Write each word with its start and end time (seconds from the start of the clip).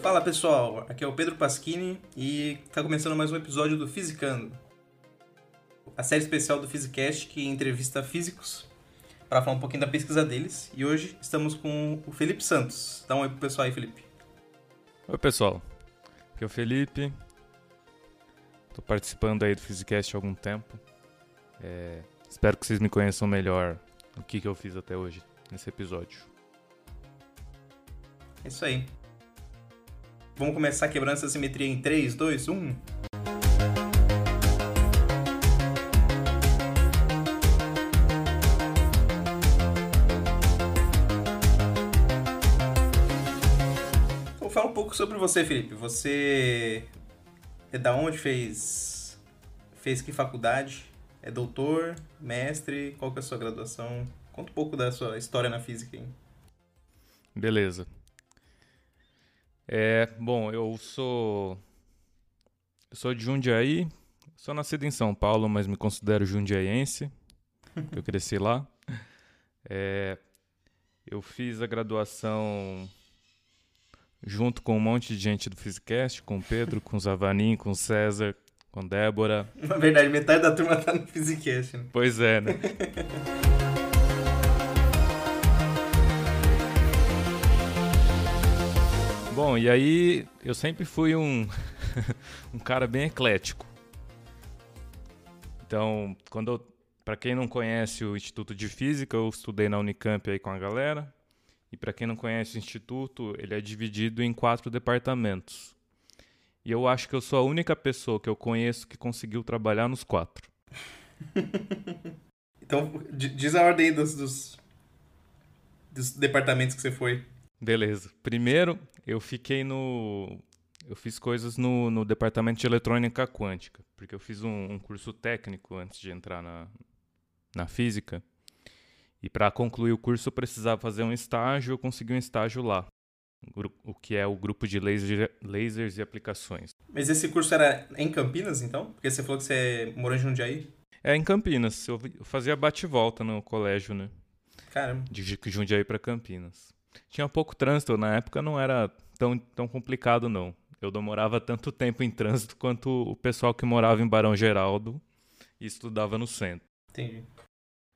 Fala 0.00 0.20
pessoal, 0.20 0.86
aqui 0.88 1.02
é 1.02 1.06
o 1.06 1.12
Pedro 1.12 1.34
Pasquini 1.34 2.00
e 2.16 2.52
está 2.64 2.84
começando 2.84 3.16
mais 3.16 3.32
um 3.32 3.36
episódio 3.36 3.76
do 3.76 3.88
Fisicando, 3.88 4.56
a 5.96 6.04
série 6.04 6.22
especial 6.22 6.60
do 6.60 6.68
Physicast 6.68 7.26
que 7.26 7.44
entrevista 7.44 8.00
físicos 8.00 8.64
para 9.28 9.42
falar 9.42 9.56
um 9.56 9.60
pouquinho 9.60 9.80
da 9.80 9.88
pesquisa 9.88 10.24
deles. 10.24 10.70
E 10.76 10.84
hoje 10.84 11.18
estamos 11.20 11.54
com 11.54 12.00
o 12.06 12.12
Felipe 12.12 12.44
Santos. 12.44 13.04
Dá 13.08 13.16
um 13.16 13.20
oi 13.20 13.28
pro 13.28 13.38
pessoal 13.38 13.66
aí, 13.66 13.72
Felipe. 13.72 14.04
Oi 15.08 15.18
pessoal, 15.18 15.60
aqui 16.32 16.44
é 16.44 16.46
o 16.46 16.50
Felipe, 16.50 17.12
estou 18.68 18.84
participando 18.86 19.42
aí 19.42 19.56
do 19.56 19.60
Physicast 19.60 20.14
há 20.14 20.16
algum 20.16 20.32
tempo. 20.32 20.78
É, 21.60 22.02
espero 22.30 22.56
que 22.56 22.64
vocês 22.64 22.78
me 22.78 22.88
conheçam 22.88 23.26
melhor 23.26 23.76
o 24.16 24.22
que, 24.22 24.40
que 24.40 24.46
eu 24.46 24.54
fiz 24.54 24.76
até 24.76 24.96
hoje 24.96 25.20
nesse 25.50 25.68
episódio. 25.68 26.20
É 28.44 28.48
isso 28.48 28.64
aí. 28.64 28.86
Vamos 30.38 30.54
começar 30.54 30.86
quebrando 30.86 31.14
essa 31.14 31.28
simetria 31.28 31.66
em 31.66 31.82
3, 31.82 32.14
2, 32.14 32.48
1. 32.48 32.76
Então 44.36 44.48
fala 44.48 44.66
um 44.66 44.72
pouco 44.72 44.94
sobre 44.94 45.18
você, 45.18 45.44
Felipe. 45.44 45.74
Você 45.74 46.84
é 47.72 47.78
da 47.78 47.92
onde? 47.96 48.16
Fez 48.16 49.18
fez 49.80 50.00
que 50.00 50.12
faculdade? 50.12 50.84
É 51.20 51.32
doutor, 51.32 51.96
mestre? 52.20 52.94
Qual 52.96 53.10
que 53.10 53.18
é 53.18 53.20
a 53.20 53.22
sua 53.22 53.38
graduação? 53.38 54.06
Conta 54.30 54.52
um 54.52 54.54
pouco 54.54 54.76
da 54.76 54.92
sua 54.92 55.18
história 55.18 55.50
na 55.50 55.58
física. 55.58 55.96
Hein? 55.96 56.14
Beleza. 57.34 57.97
É, 59.70 60.08
bom, 60.18 60.50
eu 60.50 60.78
sou 60.78 61.58
eu 62.90 62.96
sou 62.96 63.12
de 63.12 63.22
Jundiaí, 63.22 63.86
sou 64.34 64.54
nascido 64.54 64.84
em 64.84 64.90
São 64.90 65.14
Paulo, 65.14 65.46
mas 65.46 65.66
me 65.66 65.76
considero 65.76 66.24
jundiaiense. 66.24 67.12
eu 67.94 68.02
cresci 68.02 68.38
lá. 68.38 68.66
É, 69.68 70.16
eu 71.06 71.20
fiz 71.20 71.60
a 71.60 71.66
graduação 71.66 72.88
junto 74.26 74.62
com 74.62 74.74
um 74.74 74.80
monte 74.80 75.14
de 75.14 75.18
gente 75.18 75.50
do 75.50 75.56
Physicast, 75.56 76.22
com 76.22 76.38
o 76.38 76.42
Pedro, 76.42 76.80
com 76.80 76.96
o 76.96 77.00
Zavanin, 77.00 77.54
com 77.54 77.70
o 77.70 77.76
César, 77.76 78.34
com 78.72 78.80
Débora. 78.80 79.46
Na 79.54 79.76
verdade, 79.76 80.08
metade 80.08 80.42
da 80.42 80.54
turma 80.54 80.76
tá 80.76 80.94
no 80.94 81.06
Physicast. 81.06 81.76
Né? 81.76 81.84
Pois 81.92 82.18
é, 82.18 82.40
né? 82.40 82.52
Bom, 89.38 89.56
e 89.56 89.70
aí 89.70 90.26
eu 90.44 90.52
sempre 90.52 90.84
fui 90.84 91.14
um, 91.14 91.46
um 92.52 92.58
cara 92.58 92.88
bem 92.88 93.04
eclético. 93.04 93.64
Então, 95.64 96.16
quando 96.28 96.60
para 97.04 97.16
quem 97.16 97.36
não 97.36 97.46
conhece 97.46 98.04
o 98.04 98.16
Instituto 98.16 98.52
de 98.52 98.68
Física, 98.68 99.16
eu 99.16 99.28
estudei 99.28 99.68
na 99.68 99.78
Unicamp 99.78 100.28
aí 100.28 100.40
com 100.40 100.50
a 100.50 100.58
galera. 100.58 101.14
E 101.70 101.76
para 101.76 101.92
quem 101.92 102.04
não 102.04 102.16
conhece 102.16 102.56
o 102.56 102.58
instituto, 102.58 103.32
ele 103.38 103.54
é 103.54 103.60
dividido 103.60 104.24
em 104.24 104.32
quatro 104.32 104.72
departamentos. 104.72 105.72
E 106.64 106.72
eu 106.72 106.88
acho 106.88 107.08
que 107.08 107.14
eu 107.14 107.20
sou 107.20 107.38
a 107.38 107.42
única 107.44 107.76
pessoa 107.76 108.18
que 108.18 108.28
eu 108.28 108.34
conheço 108.34 108.88
que 108.88 108.98
conseguiu 108.98 109.44
trabalhar 109.44 109.86
nos 109.86 110.02
quatro. 110.02 110.50
então, 112.60 113.04
diz 113.12 113.54
a 113.54 113.62
ordem 113.62 113.92
dos, 113.92 114.16
dos, 114.16 114.58
dos 115.92 116.10
departamentos 116.10 116.74
que 116.74 116.82
você 116.82 116.90
foi. 116.90 117.24
Beleza. 117.60 118.10
Primeiro, 118.22 118.78
eu 119.06 119.20
fiquei 119.20 119.64
no. 119.64 120.40
Eu 120.88 120.96
fiz 120.96 121.18
coisas 121.18 121.56
no, 121.58 121.90
no 121.90 122.04
departamento 122.04 122.60
de 122.60 122.66
eletrônica 122.66 123.26
quântica, 123.26 123.84
porque 123.96 124.14
eu 124.14 124.18
fiz 124.18 124.42
um, 124.42 124.72
um 124.72 124.78
curso 124.78 125.12
técnico 125.12 125.76
antes 125.76 125.98
de 125.98 126.10
entrar 126.10 126.42
na, 126.42 126.66
na 127.54 127.66
física. 127.66 128.22
E 129.22 129.28
para 129.28 129.50
concluir 129.50 129.92
o 129.92 129.98
curso 129.98 130.28
eu 130.28 130.32
precisava 130.32 130.80
fazer 130.80 131.02
um 131.02 131.12
estágio, 131.12 131.72
eu 131.72 131.78
consegui 131.78 132.12
um 132.14 132.18
estágio 132.18 132.62
lá, 132.62 132.86
o 133.84 133.92
que 133.92 134.14
é 134.14 134.26
o 134.26 134.36
grupo 134.36 134.66
de 134.66 134.78
laser, 134.78 135.30
lasers 135.42 135.98
e 135.98 136.02
aplicações. 136.02 136.70
Mas 136.88 137.08
esse 137.08 137.28
curso 137.28 137.52
era 137.52 137.86
em 137.96 138.10
Campinas, 138.10 138.62
então? 138.62 138.92
Porque 138.92 139.10
você 139.10 139.22
falou 139.22 139.38
que 139.38 139.44
você 139.44 139.92
morou 139.96 140.16
em 140.16 140.20
Jundiaí? 140.20 140.72
É, 141.02 141.14
em 141.14 141.22
Campinas. 141.22 141.86
Eu 141.88 141.98
fazia 142.22 142.56
bate-volta 142.56 143.24
no 143.24 143.42
colégio, 143.42 143.94
né? 143.94 144.08
Caramba. 144.70 145.04
De 145.10 145.22
Jundiaí 145.22 145.84
para 145.84 145.98
Campinas. 145.98 146.72
Tinha 147.08 147.28
pouco 147.28 147.54
trânsito, 147.54 147.96
na 147.96 148.16
época 148.16 148.42
não 148.42 148.58
era 148.58 148.88
tão, 149.18 149.38
tão 149.38 149.68
complicado, 149.68 150.28
não. 150.28 150.54
Eu 150.80 150.90
demorava 150.90 151.40
tanto 151.40 151.72
tempo 151.72 152.02
em 152.02 152.10
trânsito 152.10 152.56
quanto 152.56 152.88
o 153.02 153.16
pessoal 153.16 153.52
que 153.52 153.66
morava 153.66 154.00
em 154.00 154.08
Barão 154.08 154.36
Geraldo 154.36 155.00
e 155.60 155.66
estudava 155.66 156.16
no 156.16 156.26
centro. 156.26 156.66
Entendi. 156.90 157.24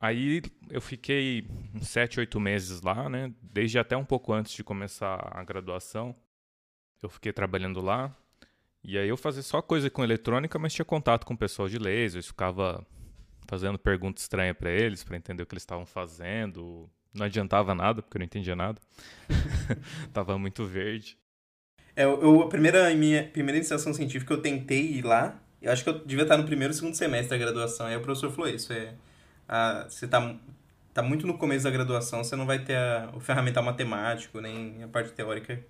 Aí 0.00 0.42
eu 0.68 0.80
fiquei 0.80 1.46
uns 1.72 1.88
sete, 1.88 2.18
oito 2.18 2.40
meses 2.40 2.82
lá, 2.82 3.08
né? 3.08 3.32
Desde 3.40 3.78
até 3.78 3.96
um 3.96 4.04
pouco 4.04 4.32
antes 4.32 4.52
de 4.52 4.64
começar 4.64 5.30
a 5.32 5.44
graduação. 5.44 6.14
Eu 7.00 7.08
fiquei 7.08 7.32
trabalhando 7.32 7.80
lá. 7.80 8.12
E 8.82 8.98
aí 8.98 9.08
eu 9.08 9.16
fazia 9.16 9.42
só 9.42 9.62
coisa 9.62 9.88
com 9.88 10.02
eletrônica, 10.02 10.58
mas 10.58 10.74
tinha 10.74 10.84
contato 10.84 11.24
com 11.24 11.34
o 11.34 11.38
pessoal 11.38 11.69
de 11.69 11.78
lasers, 11.78 12.26
ficava 12.26 12.84
fazendo 13.46 13.78
perguntas 13.78 14.24
estranhas 14.24 14.56
para 14.56 14.72
eles, 14.72 15.04
para 15.04 15.16
entender 15.16 15.44
o 15.44 15.46
que 15.46 15.54
eles 15.54 15.62
estavam 15.62 15.86
fazendo, 15.86 16.90
não 17.15 17.27
adiantava 17.27 17.75
nada, 17.75 18.03
porque 18.03 18.17
eu 18.17 18.21
não 18.21 18.27
entendia 18.27 18.56
nada. 18.56 18.81
Tava 20.12 20.39
muito 20.39 20.65
verde. 20.65 21.17
É, 21.95 22.05
eu, 22.05 22.43
a 22.43 22.49
primeira, 22.49 22.95
minha 22.95 23.25
primeira 23.25 23.59
iniciação 23.59 23.93
científica 23.93 24.33
eu 24.33 24.41
tentei 24.41 24.93
ir 24.93 25.03
lá. 25.03 25.39
Eu 25.61 25.71
acho 25.71 25.84
que 25.84 25.91
eu 25.91 26.05
devia 26.05 26.25
estar 26.25 26.37
no 26.37 26.45
primeiro 26.45 26.73
ou 26.73 26.77
segundo 26.77 26.95
semestre 26.95 27.31
da 27.31 27.45
graduação. 27.45 27.87
Aí 27.87 27.97
o 27.97 28.00
professor 28.00 28.31
falou 28.31 28.50
isso. 28.50 28.73
É, 28.73 28.95
a, 29.49 29.87
você 29.89 30.09
tá, 30.09 30.34
tá 30.95 31.03
muito 31.03 31.27
no 31.27 31.37
começo 31.37 31.65
da 31.65 31.71
graduação, 31.71 32.25
você 32.25 32.34
não 32.34 32.47
vai 32.47 32.59
ter 32.59 32.77
a, 32.77 33.11
o 33.15 33.21
ferramental 33.21 33.62
matemático, 33.62 34.41
nem 34.41 34.83
a 34.83 34.89
parte 34.89 35.12
teórica 35.12 35.62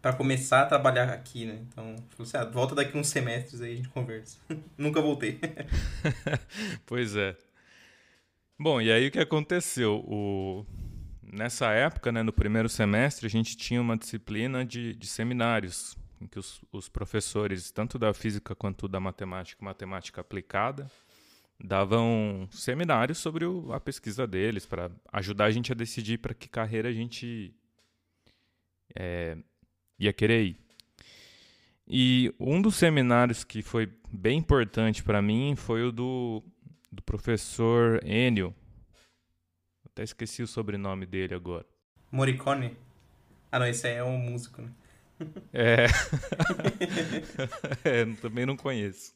para 0.00 0.12
começar 0.12 0.62
a 0.62 0.66
trabalhar 0.66 1.10
aqui, 1.10 1.46
né? 1.46 1.60
Então, 1.68 1.94
falou 2.10 2.26
assim, 2.26 2.36
ah, 2.36 2.44
volta 2.44 2.74
daqui 2.74 2.98
uns 2.98 3.06
semestres 3.06 3.60
aí 3.60 3.74
a 3.74 3.76
gente 3.76 3.88
conversa. 3.88 4.36
Nunca 4.76 5.00
voltei. 5.00 5.38
pois 6.84 7.14
é. 7.14 7.36
Bom, 8.62 8.80
e 8.80 8.92
aí 8.92 9.08
o 9.08 9.10
que 9.10 9.18
aconteceu? 9.18 9.96
O... 10.06 10.64
Nessa 11.20 11.72
época, 11.72 12.12
né, 12.12 12.22
no 12.22 12.32
primeiro 12.32 12.68
semestre, 12.68 13.26
a 13.26 13.28
gente 13.28 13.56
tinha 13.56 13.80
uma 13.80 13.96
disciplina 13.96 14.64
de, 14.64 14.94
de 14.94 15.08
seminários, 15.08 15.98
em 16.20 16.28
que 16.28 16.38
os, 16.38 16.62
os, 16.70 16.88
professores, 16.88 17.72
tanto 17.72 17.98
da 17.98 18.14
física 18.14 18.54
quanto 18.54 18.86
da 18.86 19.00
matemática, 19.00 19.64
matemática 19.64 20.20
aplicada, 20.20 20.88
davam 21.58 22.48
seminários 22.52 23.18
sobre 23.18 23.44
o, 23.44 23.72
a 23.72 23.80
pesquisa 23.80 24.28
deles, 24.28 24.64
para 24.64 24.92
ajudar 25.12 25.46
a 25.46 25.50
gente 25.50 25.72
a 25.72 25.74
decidir 25.74 26.18
para 26.18 26.32
que 26.32 26.48
carreira 26.48 26.88
a 26.88 26.92
gente 26.92 27.52
é, 28.94 29.38
ia 29.98 30.12
querer 30.12 30.44
ir. 30.44 30.56
E 31.88 32.32
um 32.38 32.62
dos 32.62 32.76
seminários 32.76 33.42
que 33.42 33.60
foi 33.60 33.90
bem 34.08 34.38
importante 34.38 35.02
para 35.02 35.20
mim 35.20 35.56
foi 35.56 35.82
o 35.82 35.90
do 35.90 36.44
do 36.92 37.02
professor 37.02 38.04
Enio. 38.04 38.54
Até 39.86 40.02
esqueci 40.02 40.42
o 40.42 40.46
sobrenome 40.46 41.06
dele 41.06 41.34
agora. 41.34 41.66
Morricone? 42.10 42.76
Ah, 43.50 43.58
não, 43.58 43.66
esse 43.66 43.86
aí 43.86 43.94
é 43.94 44.04
um 44.04 44.18
músico, 44.18 44.60
né? 44.60 44.70
É. 45.52 45.86
é, 47.84 48.04
também 48.20 48.44
não 48.44 48.56
conheço. 48.56 49.14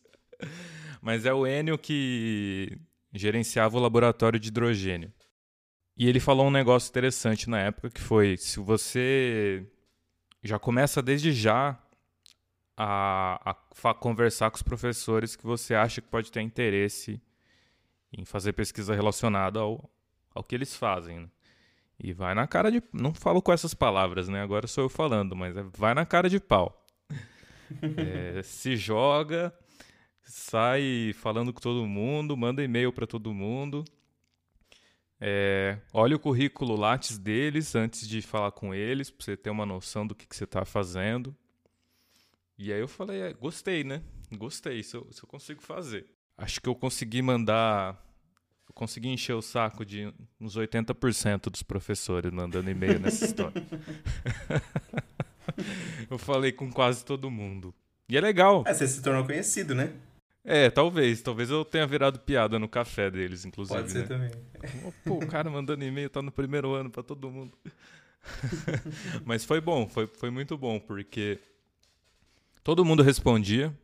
Mas 1.02 1.26
é 1.26 1.32
o 1.32 1.46
Enio 1.46 1.76
que 1.76 2.78
gerenciava 3.12 3.76
o 3.76 3.80
laboratório 3.80 4.38
de 4.38 4.48
hidrogênio. 4.48 5.12
E 5.96 6.08
ele 6.08 6.20
falou 6.20 6.46
um 6.46 6.50
negócio 6.50 6.90
interessante 6.90 7.50
na 7.50 7.58
época 7.58 7.90
que 7.90 8.00
foi: 8.00 8.36
se 8.36 8.60
você 8.60 9.66
já 10.44 10.58
começa 10.58 11.02
desde 11.02 11.32
já 11.32 11.76
a, 12.76 13.56
a 13.82 13.94
conversar 13.94 14.50
com 14.50 14.56
os 14.56 14.62
professores 14.62 15.34
que 15.34 15.44
você 15.44 15.74
acha 15.74 16.00
que 16.00 16.08
pode 16.08 16.30
ter 16.30 16.42
interesse 16.42 17.20
em 18.12 18.24
fazer 18.24 18.52
pesquisa 18.52 18.94
relacionada 18.94 19.60
ao, 19.60 19.90
ao 20.34 20.42
que 20.42 20.54
eles 20.54 20.74
fazem. 20.76 21.20
Né? 21.20 21.28
E 21.98 22.12
vai 22.12 22.34
na 22.34 22.46
cara 22.46 22.70
de. 22.70 22.82
Não 22.92 23.14
falo 23.14 23.40
com 23.40 23.52
essas 23.52 23.74
palavras, 23.74 24.28
né? 24.28 24.42
Agora 24.42 24.66
sou 24.66 24.84
eu 24.84 24.88
falando, 24.88 25.34
mas 25.34 25.56
é, 25.56 25.62
vai 25.62 25.94
na 25.94 26.04
cara 26.04 26.28
de 26.28 26.38
pau. 26.38 26.84
é, 27.96 28.42
se 28.42 28.76
joga, 28.76 29.52
sai 30.22 31.14
falando 31.14 31.52
com 31.52 31.60
todo 31.60 31.86
mundo, 31.86 32.36
manda 32.36 32.62
e-mail 32.62 32.92
para 32.92 33.06
todo 33.06 33.32
mundo. 33.32 33.84
É, 35.18 35.78
olha 35.94 36.16
o 36.16 36.18
currículo 36.18 36.76
Lattes 36.76 37.16
deles 37.16 37.74
antes 37.74 38.06
de 38.06 38.20
falar 38.20 38.52
com 38.52 38.74
eles, 38.74 39.10
para 39.10 39.24
você 39.24 39.36
ter 39.36 39.48
uma 39.48 39.64
noção 39.64 40.06
do 40.06 40.14
que, 40.14 40.26
que 40.26 40.36
você 40.36 40.44
está 40.44 40.64
fazendo. 40.64 41.34
E 42.58 42.72
aí 42.72 42.80
eu 42.80 42.88
falei, 42.88 43.20
é, 43.22 43.32
gostei, 43.32 43.82
né? 43.82 44.02
Gostei, 44.36 44.80
isso 44.80 44.98
eu, 44.98 45.06
isso 45.10 45.24
eu 45.24 45.28
consigo 45.28 45.62
fazer. 45.62 46.06
Acho 46.36 46.60
que 46.60 46.68
eu 46.68 46.74
consegui 46.74 47.22
mandar 47.22 48.02
eu 48.68 48.74
consegui 48.74 49.08
encher 49.08 49.34
o 49.34 49.42
saco 49.42 49.84
de 49.84 50.12
uns 50.40 50.56
80% 50.56 51.48
dos 51.50 51.62
professores 51.62 52.32
mandando 52.32 52.68
e-mail 52.68 52.98
nessa 52.98 53.24
história. 53.24 53.62
eu 56.10 56.18
falei 56.18 56.52
com 56.52 56.70
quase 56.70 57.04
todo 57.04 57.30
mundo. 57.30 57.74
E 58.08 58.16
é 58.16 58.20
legal. 58.20 58.64
É, 58.66 58.74
você 58.74 58.86
se 58.86 59.00
tornou 59.02 59.24
conhecido, 59.24 59.74
né? 59.74 59.92
É, 60.44 60.70
talvez. 60.70 61.20
Talvez 61.22 61.50
eu 61.50 61.64
tenha 61.64 61.86
virado 61.86 62.20
piada 62.20 62.58
no 62.58 62.68
café 62.68 63.10
deles, 63.10 63.44
inclusive. 63.44 63.78
Pode 63.78 63.92
ser 63.92 64.00
né? 64.00 64.06
também. 64.06 64.30
Pô, 65.04 65.14
o 65.14 65.26
cara 65.26 65.50
mandando 65.50 65.84
e-mail 65.84 66.10
tá 66.10 66.22
no 66.22 66.30
primeiro 66.30 66.72
ano 66.72 66.90
para 66.90 67.02
todo 67.02 67.30
mundo. 67.30 67.56
Mas 69.24 69.44
foi 69.44 69.60
bom, 69.60 69.88
foi, 69.88 70.06
foi 70.06 70.30
muito 70.30 70.56
bom, 70.56 70.78
porque 70.78 71.38
todo 72.62 72.84
mundo 72.84 73.02
respondia. 73.02 73.76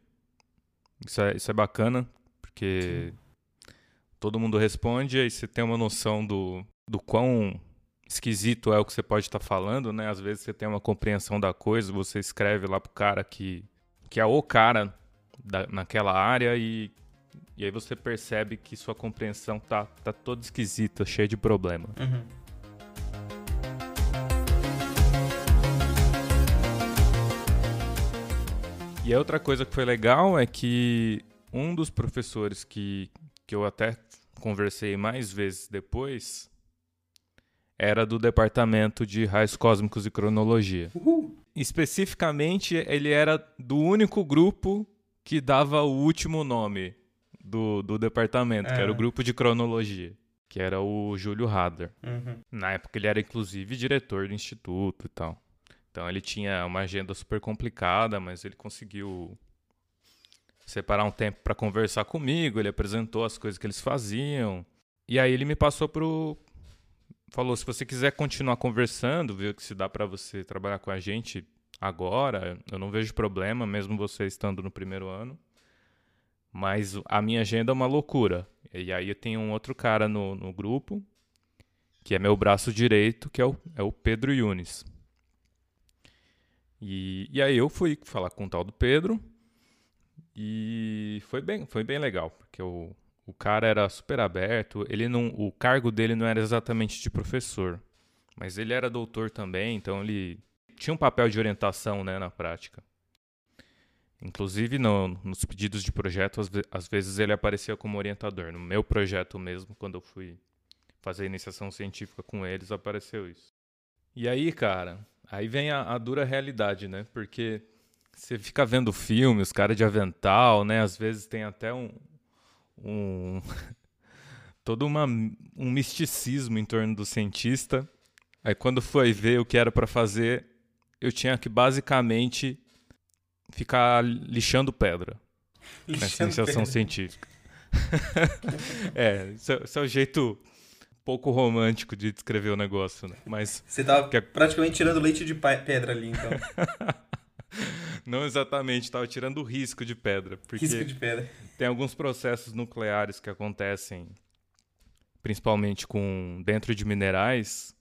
Isso 1.05 1.21
é, 1.21 1.37
isso 1.37 1.51
é 1.51 1.55
bacana, 1.55 2.09
porque 2.53 3.11
Sim. 3.11 3.75
todo 4.21 4.39
mundo 4.39 4.59
responde 4.59 5.19
e 5.19 5.31
você 5.31 5.49
tem 5.49 5.65
uma 5.65 5.79
noção 5.79 6.25
do, 6.25 6.65
do 6.89 7.01
quão 7.01 7.59
esquisito 8.07 8.73
é 8.73 8.79
o 8.79 8.85
que 8.85 8.93
você 8.93 9.03
pode 9.03 9.27
estar 9.27 9.39
tá 9.39 9.45
falando, 9.45 9.93
né? 9.93 10.09
Às 10.09 10.21
vezes 10.21 10.45
você 10.45 10.53
tem 10.53 10.69
uma 10.69 10.81
compreensão 10.81 11.41
da 11.41 11.55
coisa, 11.55 11.91
você 11.93 12.19
escreve 12.19 12.67
lá 12.67 12.79
pro 12.79 12.93
cara 12.93 13.25
que, 13.25 13.65
que 14.11 14.21
é 14.21 14.25
o 14.25 14.43
cara 14.43 14.95
da, 15.43 15.67
naquela 15.67 16.13
área 16.13 16.57
e, 16.57 16.91
e 17.57 17.65
aí 17.65 17.71
você 17.71 17.97
percebe 17.97 18.57
que 18.57 18.77
sua 18.77 18.95
compreensão 18.95 19.59
tá, 19.59 19.87
tá 20.05 20.13
toda 20.13 20.43
esquisita, 20.43 21.07
cheia 21.07 21.27
de 21.27 21.37
problema. 21.37 21.89
Uhum. 21.99 22.23
E 29.05 29.13
a 29.13 29.19
outra 29.19 29.41
coisa 29.41 29.65
que 29.65 29.75
foi 29.75 29.85
legal 29.85 30.39
é 30.39 30.47
que 30.47 31.25
um 31.53 31.75
dos 31.75 31.91
professores 31.91 32.65
que, 32.65 33.11
que 33.47 33.55
eu 33.55 33.65
até 33.65 33.97
conversei 34.41 34.97
mais 34.97 35.33
vezes 35.33 35.69
depois 35.69 36.51
era 37.79 38.07
do 38.07 38.19
departamento 38.19 39.05
de 39.05 39.25
raios 39.25 39.57
cósmicos 39.57 40.07
e 40.07 40.11
cronologia. 40.11 40.91
Uhul. 40.95 41.37
Especificamente, 41.55 42.77
ele 42.77 43.11
era 43.11 43.45
do 43.59 43.77
único 43.77 44.25
grupo 44.25 44.87
que 45.25 45.41
dava 45.41 45.83
o 45.83 45.91
último 45.91 46.45
nome 46.45 46.95
do, 47.43 47.83
do 47.83 47.99
departamento, 47.99 48.71
é. 48.71 48.75
que 48.75 48.81
era 48.81 48.91
o 48.91 48.95
é. 48.95 48.97
grupo 48.97 49.23
de 49.23 49.35
cronologia, 49.35 50.17
que 50.49 50.61
era 50.61 50.81
o 50.81 51.17
Júlio 51.19 51.49
Hader. 51.49 51.93
Uhum. 52.03 52.39
Na 52.51 52.73
época 52.73 52.99
ele 52.99 53.07
era 53.07 53.21
inclusive 53.21 53.77
diretor 53.77 54.29
do 54.29 54.35
instituto 54.35 55.07
e 55.07 55.09
tal. 55.09 55.43
Então 55.91 56.09
ele 56.09 56.21
tinha 56.21 56.65
uma 56.65 56.81
agenda 56.81 57.13
super 57.15 57.41
complicada, 57.41 58.19
mas 58.19 58.45
ele 58.45 58.55
conseguiu 58.55 59.37
separar 60.73 61.05
um 61.05 61.11
tempo 61.11 61.41
para 61.43 61.55
conversar 61.55 62.05
comigo, 62.05 62.59
ele 62.59 62.69
apresentou 62.69 63.25
as 63.25 63.37
coisas 63.37 63.59
que 63.59 63.67
eles 63.67 63.81
faziam. 63.81 64.65
E 65.07 65.19
aí 65.19 65.33
ele 65.33 65.45
me 65.45 65.55
passou 65.55 65.89
pro 65.89 66.37
falou, 67.31 67.57
se 67.57 67.65
você 67.65 67.85
quiser 67.87 68.13
continuar 68.13 68.57
conversando, 68.57 69.35
ver 69.35 69.55
que 69.55 69.63
se 69.63 69.75
dá 69.75 69.89
para 69.89 70.05
você 70.05 70.45
trabalhar 70.45 70.79
com 70.79 70.91
a 70.91 71.01
gente 71.01 71.47
agora, 71.81 72.59
eu 72.71 72.79
não 72.79 72.91
vejo 72.91 73.15
problema, 73.15 73.67
mesmo 73.67 73.97
você 73.97 74.27
estando 74.27 74.63
no 74.63 74.71
primeiro 74.71 75.09
ano. 75.09 75.39
Mas 76.53 76.95
a 77.07 77.23
minha 77.23 77.41
agenda 77.41 77.73
é 77.73 77.75
uma 77.75 77.87
loucura. 77.87 78.47
E 78.73 78.93
aí 78.93 79.09
eu 79.09 79.15
tenho 79.15 79.41
um 79.41 79.53
outro 79.53 79.75
cara 79.75 80.07
no, 80.07 80.35
no 80.35 80.53
grupo, 80.53 81.03
que 82.05 82.15
é 82.15 82.19
meu 82.19 82.37
braço 82.37 82.73
direito, 82.73 83.31
que 83.31 83.41
é 83.41 83.47
o, 83.47 83.57
é 83.75 83.83
o 83.83 83.91
Pedro 83.91 84.33
Yunes. 84.33 84.85
E, 86.81 87.29
e 87.33 87.41
aí 87.41 87.57
eu 87.57 87.69
fui 87.71 87.99
falar 88.05 88.31
com 88.31 88.45
o 88.45 88.51
tal 88.51 88.63
do 88.63 88.73
Pedro, 88.73 89.19
e 90.35 91.23
foi 91.27 91.41
bem, 91.41 91.67
foi 91.67 91.85
bem 91.85 91.99
legal, 91.99 92.31
porque 92.31 92.63
o, 92.63 92.95
o 93.27 93.33
cara 93.33 93.67
era 93.67 93.89
super 93.89 94.21
aberto, 94.21 94.85
ele 94.89 95.09
não, 95.09 95.29
o 95.29 95.53
cargo 95.53 95.91
dele 95.91 96.15
não 96.15 96.27
era 96.27 96.41
exatamente 96.41 97.01
de 97.01 97.11
professor, 97.11 97.81
mas 98.37 98.59
ele 98.59 98.73
era 98.73 98.89
doutor 98.89 99.31
também, 99.31 99.77
então 99.77 100.03
ele 100.03 100.41
tinha 100.77 100.95
um 100.95 100.97
papel 100.97 101.29
de 101.29 101.39
orientação 101.39 102.03
né, 102.03 102.19
na 102.19 102.31
prática. 102.31 102.83
Inclusive, 104.21 104.79
no, 104.79 105.09
nos 105.25 105.45
pedidos 105.45 105.83
de 105.83 105.91
projeto, 105.91 106.41
às, 106.41 106.51
às, 106.71 106.89
vezes 106.89 107.19
ele 107.19 107.33
aparecia 107.33 107.77
como 107.77 107.99
orientador. 107.99 108.53
No 108.53 108.59
meu 108.61 108.85
projeto 108.85 109.37
mesmo, 109.37 109.75
quando 109.75 109.97
eu 109.97 110.01
fui 110.01 110.39
fazer 111.01 111.27
iniciação 111.27 111.73
científica 111.73 112.23
com 112.23 112.47
eles, 112.47 112.71
apareceu 112.71 113.29
isso. 113.29 113.53
E 114.15 114.29
aí, 114.29 114.53
cara, 114.53 115.05
aí 115.29 115.49
vem 115.49 115.73
a, 115.73 115.83
a 115.83 115.99
dura 115.99 116.25
realidade, 116.25 116.87
né? 116.87 117.05
Porque 117.13 117.63
você 118.15 118.39
fica 118.39 118.65
vendo 118.65 118.93
filme, 118.93 119.43
os 119.43 119.53
caras 119.53 119.77
de 119.77 119.85
avental, 119.85 120.65
né? 120.65 120.81
Às 120.81 120.97
vezes 120.97 121.27
tem 121.27 121.45
até 121.45 121.73
um. 121.73 121.91
um 122.79 123.41
todo 124.65 124.87
uma, 124.87 125.05
um 125.05 125.71
misticismo 125.71 126.59
em 126.59 126.65
torno 126.65 126.95
do 126.95 127.05
cientista. 127.05 127.89
Aí 128.45 128.55
quando 128.55 128.81
foi 128.83 129.13
ver 129.13 129.41
o 129.41 129.45
que 129.45 129.57
era 129.57 129.73
para 129.73 129.87
fazer, 129.87 130.47
eu 131.01 131.13
tinha 131.13 131.37
que 131.39 131.49
basicamente 131.49 132.59
ficar 133.51 134.03
lixando 134.05 134.73
pedra 134.73 135.21
lixando 135.87 136.01
nessa 136.01 136.23
iniciação 136.25 136.55
pedra. 136.55 136.73
científica. 136.73 137.29
é, 138.95 139.33
esse 139.35 139.53
é, 139.53 139.61
esse 139.65 139.79
é 139.79 139.83
o 139.83 139.87
jeito 139.87 140.39
pouco 141.05 141.31
romântico 141.31 141.97
de 141.97 142.13
descrever 142.13 142.51
o 142.51 142.57
negócio, 142.57 143.09
né? 143.09 143.17
Mas 143.25 143.63
você 143.67 143.83
tava 143.83 144.09
que... 144.09 144.21
praticamente 144.21 144.77
tirando 144.77 145.01
leite 145.01 145.25
de 145.25 145.35
pedra 145.35 145.93
ali, 145.93 146.09
então. 146.09 146.31
Não 148.05 148.25
exatamente, 148.25 148.85
estava 148.85 149.07
tirando 149.07 149.39
o 149.39 149.43
risco 149.43 149.85
de 149.85 149.95
pedra, 149.95 150.37
porque 150.37 150.67
risco 150.67 150.85
de 150.85 150.95
pedra. 150.95 151.31
tem 151.57 151.69
alguns 151.69 151.95
processos 151.95 152.53
nucleares 152.53 153.21
que 153.21 153.31
acontecem, 153.31 154.09
principalmente 155.23 155.87
com 155.87 156.43
dentro 156.45 156.75
de 156.75 156.85
minerais, 156.85 157.77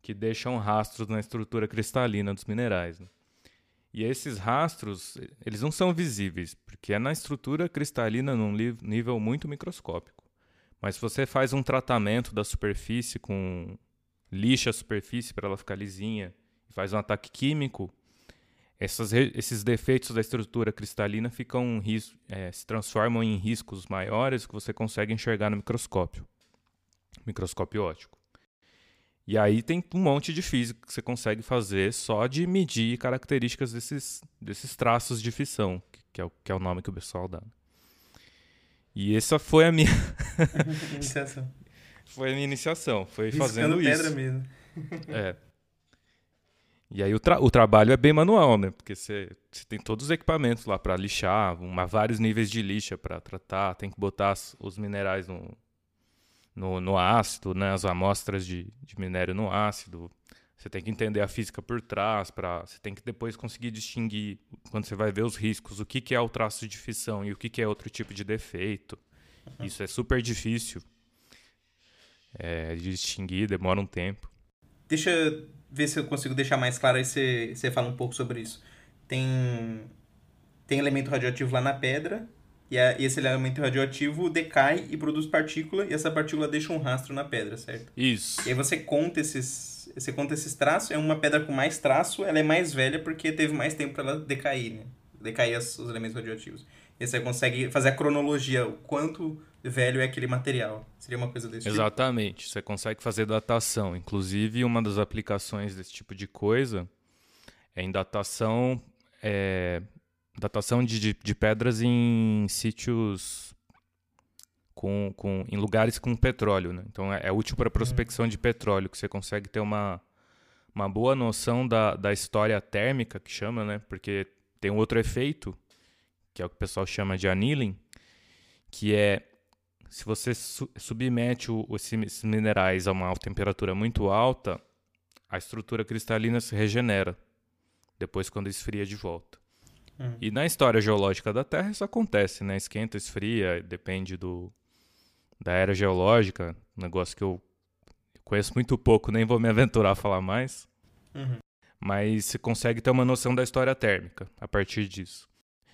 que 0.00 0.14
deixam 0.14 0.56
rastros 0.56 1.06
na 1.06 1.20
estrutura 1.20 1.68
cristalina 1.68 2.32
dos 2.32 2.46
minerais. 2.46 2.98
Né? 2.98 3.06
E 3.92 4.04
esses 4.04 4.38
rastros, 4.38 5.18
eles 5.44 5.60
não 5.60 5.70
são 5.70 5.92
visíveis, 5.92 6.54
porque 6.54 6.94
é 6.94 6.98
na 6.98 7.12
estrutura 7.12 7.68
cristalina 7.68 8.34
num 8.34 8.52
nível 8.52 9.20
muito 9.20 9.48
microscópico. 9.48 10.24
Mas 10.80 10.94
se 10.94 11.00
você 11.00 11.26
faz 11.26 11.52
um 11.52 11.62
tratamento 11.62 12.34
da 12.34 12.44
superfície 12.44 13.18
com 13.18 13.76
lixa 14.30 14.70
a 14.70 14.72
superfície 14.72 15.34
para 15.34 15.48
ela 15.48 15.56
ficar 15.56 15.74
lisinha 15.74 16.34
e 16.70 16.72
faz 16.72 16.92
um 16.92 16.98
ataque 16.98 17.30
químico, 17.30 17.92
essas, 18.80 19.12
esses 19.12 19.64
defeitos 19.64 20.10
da 20.10 20.20
estrutura 20.20 20.72
cristalina 20.72 21.30
ficam 21.30 21.82
é, 22.28 22.52
se 22.52 22.64
transformam 22.64 23.22
em 23.22 23.36
riscos 23.36 23.86
maiores 23.86 24.46
que 24.46 24.52
você 24.52 24.72
consegue 24.72 25.12
enxergar 25.12 25.50
no 25.50 25.56
microscópio, 25.56 26.26
microscópio 27.26 27.82
óptico. 27.82 28.16
E 29.26 29.36
aí 29.36 29.62
tem 29.62 29.84
um 29.94 29.98
monte 29.98 30.32
de 30.32 30.40
física 30.40 30.86
que 30.86 30.92
você 30.92 31.02
consegue 31.02 31.42
fazer 31.42 31.92
só 31.92 32.26
de 32.26 32.46
medir 32.46 32.96
características 32.96 33.72
desses, 33.72 34.22
desses 34.40 34.74
traços 34.74 35.20
de 35.20 35.30
fissão, 35.30 35.82
que 36.12 36.20
é, 36.20 36.24
o, 36.24 36.32
que 36.42 36.50
é 36.50 36.54
o 36.54 36.58
nome 36.58 36.80
que 36.80 36.88
o 36.88 36.92
pessoal 36.92 37.28
dá. 37.28 37.42
E 38.94 39.14
essa 39.14 39.38
foi 39.38 39.66
a 39.66 39.72
minha 39.72 39.90
iniciação. 40.94 41.52
foi 42.06 42.30
a 42.30 42.32
minha 42.32 42.44
iniciação, 42.44 43.04
foi 43.04 43.26
Riscando 43.26 43.48
fazendo 43.48 43.82
isso. 43.82 43.90
pedra 43.90 44.10
mesmo. 44.10 44.44
é. 45.08 45.36
E 46.90 47.02
aí 47.02 47.14
o, 47.14 47.20
tra 47.20 47.40
o 47.40 47.50
trabalho 47.50 47.92
é 47.92 47.96
bem 47.96 48.12
manual, 48.12 48.56
né? 48.56 48.70
Porque 48.70 48.94
você, 48.94 49.30
tem 49.68 49.78
todos 49.78 50.06
os 50.06 50.10
equipamentos 50.10 50.64
lá 50.64 50.78
para 50.78 50.96
lixar, 50.96 51.60
uma, 51.60 51.86
vários 51.86 52.18
níveis 52.18 52.50
de 52.50 52.62
lixa 52.62 52.96
para 52.96 53.20
tratar, 53.20 53.74
tem 53.74 53.90
que 53.90 54.00
botar 54.00 54.30
as, 54.30 54.56
os 54.58 54.78
minerais 54.78 55.28
no, 55.28 55.54
no, 56.56 56.80
no 56.80 56.96
ácido, 56.96 57.54
né, 57.54 57.72
as 57.72 57.84
amostras 57.84 58.46
de, 58.46 58.72
de 58.82 58.98
minério 58.98 59.34
no 59.34 59.50
ácido. 59.50 60.10
Você 60.56 60.68
tem 60.68 60.82
que 60.82 60.90
entender 60.90 61.20
a 61.20 61.28
física 61.28 61.62
por 61.62 61.80
trás, 61.80 62.30
para 62.30 62.62
você 62.66 62.78
tem 62.80 62.94
que 62.94 63.02
depois 63.02 63.36
conseguir 63.36 63.70
distinguir, 63.70 64.40
quando 64.70 64.86
você 64.86 64.96
vai 64.96 65.12
ver 65.12 65.24
os 65.24 65.36
riscos, 65.36 65.78
o 65.78 65.86
que, 65.86 66.00
que 66.00 66.14
é 66.14 66.20
o 66.20 66.28
traço 66.28 66.66
de 66.66 66.76
fissão 66.76 67.24
e 67.24 67.32
o 67.32 67.36
que, 67.36 67.48
que 67.48 67.62
é 67.62 67.68
outro 67.68 67.88
tipo 67.88 68.12
de 68.12 68.24
defeito. 68.24 68.98
Uhum. 69.46 69.66
Isso 69.66 69.82
é 69.82 69.86
super 69.86 70.20
difícil 70.20 70.82
é, 72.34 72.74
de 72.74 72.90
distinguir, 72.90 73.46
demora 73.46 73.80
um 73.80 73.86
tempo. 73.86 74.28
Deixa 74.88 75.10
ver 75.70 75.88
se 75.88 75.98
eu 75.98 76.04
consigo 76.04 76.34
deixar 76.34 76.56
mais 76.56 76.78
claro 76.78 76.96
aí, 76.96 77.04
você, 77.04 77.52
você 77.54 77.70
fala 77.70 77.88
um 77.88 77.96
pouco 77.96 78.14
sobre 78.14 78.40
isso. 78.40 78.62
Tem, 79.06 79.82
tem 80.66 80.78
elemento 80.78 81.10
radioativo 81.10 81.52
lá 81.52 81.60
na 81.60 81.72
pedra, 81.72 82.28
e, 82.70 82.78
a, 82.78 83.00
esse 83.00 83.18
elemento 83.18 83.60
radioativo 83.60 84.28
decai 84.28 84.86
e 84.90 84.96
produz 84.96 85.26
partícula, 85.26 85.86
e 85.86 85.94
essa 85.94 86.10
partícula 86.10 86.46
deixa 86.46 86.72
um 86.72 86.78
rastro 86.78 87.14
na 87.14 87.24
pedra, 87.24 87.56
certo? 87.56 87.92
Isso. 87.96 88.42
E 88.46 88.50
aí 88.50 88.54
você 88.54 88.76
conta 88.76 89.20
esses, 89.20 89.90
você 89.94 90.12
conta 90.12 90.34
esses 90.34 90.54
traços, 90.54 90.90
é 90.90 90.98
uma 90.98 91.16
pedra 91.16 91.40
com 91.40 91.52
mais 91.52 91.78
traço, 91.78 92.24
ela 92.24 92.38
é 92.38 92.42
mais 92.42 92.72
velha 92.72 92.98
porque 92.98 93.32
teve 93.32 93.52
mais 93.52 93.74
tempo 93.74 93.94
para 93.94 94.10
ela 94.10 94.20
decair, 94.20 94.74
né? 94.74 94.82
Decair 95.20 95.58
os 95.58 95.78
elementos 95.78 96.14
radioativos. 96.14 96.66
E 97.00 97.06
você 97.06 97.20
consegue 97.20 97.70
fazer 97.70 97.90
a 97.90 97.92
cronologia, 97.92 98.66
o 98.66 98.72
quanto 98.72 99.40
velho 99.62 100.00
é 100.00 100.04
aquele 100.04 100.26
material. 100.26 100.86
Seria 100.98 101.18
uma 101.18 101.28
coisa 101.28 101.48
desse 101.48 101.64
tipo? 101.64 101.74
Exatamente. 101.74 102.38
Tipo? 102.38 102.50
Você 102.50 102.62
consegue 102.62 103.02
fazer 103.02 103.26
datação. 103.26 103.96
Inclusive, 103.96 104.64
uma 104.64 104.82
das 104.82 104.98
aplicações 104.98 105.74
desse 105.74 105.92
tipo 105.92 106.14
de 106.14 106.26
coisa 106.26 106.88
é 107.74 107.82
em 107.82 107.90
datação 107.90 108.82
é, 109.22 109.82
datação 110.38 110.84
de, 110.84 111.00
de, 111.00 111.16
de 111.22 111.34
pedras 111.34 111.82
em 111.82 112.46
sítios 112.48 113.54
com, 114.74 115.12
com, 115.16 115.44
em 115.50 115.56
lugares 115.56 115.98
com 115.98 116.14
petróleo. 116.14 116.72
Né? 116.72 116.84
Então 116.88 117.12
é, 117.12 117.20
é 117.24 117.32
útil 117.32 117.56
para 117.56 117.70
prospecção 117.70 118.28
de 118.28 118.38
petróleo, 118.38 118.88
que 118.88 118.96
você 118.96 119.08
consegue 119.08 119.48
ter 119.48 119.60
uma, 119.60 120.00
uma 120.74 120.88
boa 120.88 121.14
noção 121.14 121.66
da, 121.66 121.96
da 121.96 122.12
história 122.12 122.60
térmica, 122.60 123.18
que 123.18 123.30
chama, 123.30 123.64
né? 123.64 123.80
Porque 123.88 124.26
tem 124.60 124.70
um 124.70 124.76
outro 124.76 124.98
efeito, 124.98 125.56
que 126.32 126.42
é 126.42 126.46
o 126.46 126.48
que 126.48 126.54
o 126.54 126.58
pessoal 126.58 126.86
chama 126.86 127.18
de 127.18 127.26
annealing, 127.26 127.76
que 128.70 128.94
é 128.94 129.22
se 129.90 130.04
você 130.04 130.34
su 130.34 130.68
submete 130.76 131.50
o, 131.50 131.66
esses 131.74 132.22
minerais 132.22 132.86
a 132.86 132.92
uma 132.92 133.12
temperatura 133.14 133.74
muito 133.74 134.08
alta, 134.08 134.60
a 135.28 135.38
estrutura 135.38 135.84
cristalina 135.84 136.40
se 136.40 136.54
regenera 136.54 137.18
depois 137.98 138.30
quando 138.30 138.48
esfria 138.48 138.84
de 138.84 138.96
volta. 138.96 139.38
Uhum. 139.98 140.16
E 140.20 140.30
na 140.30 140.46
história 140.46 140.80
geológica 140.80 141.32
da 141.32 141.42
Terra 141.42 141.70
isso 141.70 141.82
acontece, 141.82 142.44
né? 142.44 142.56
Esquenta, 142.56 142.96
esfria, 142.96 143.62
depende 143.62 144.16
do 144.16 144.52
da 145.40 145.52
era 145.52 145.72
geológica, 145.72 146.56
negócio 146.76 147.16
que 147.16 147.22
eu 147.22 147.40
conheço 148.24 148.52
muito 148.54 148.76
pouco, 148.76 149.12
nem 149.12 149.24
vou 149.24 149.38
me 149.38 149.48
aventurar 149.48 149.92
a 149.92 149.94
falar 149.94 150.20
mais. 150.20 150.68
Uhum. 151.14 151.38
Mas 151.80 152.24
você 152.24 152.38
consegue 152.38 152.80
ter 152.80 152.90
uma 152.90 153.04
noção 153.04 153.34
da 153.34 153.42
história 153.42 153.74
térmica 153.74 154.28
a 154.40 154.48
partir 154.48 154.88
disso. 154.88 155.28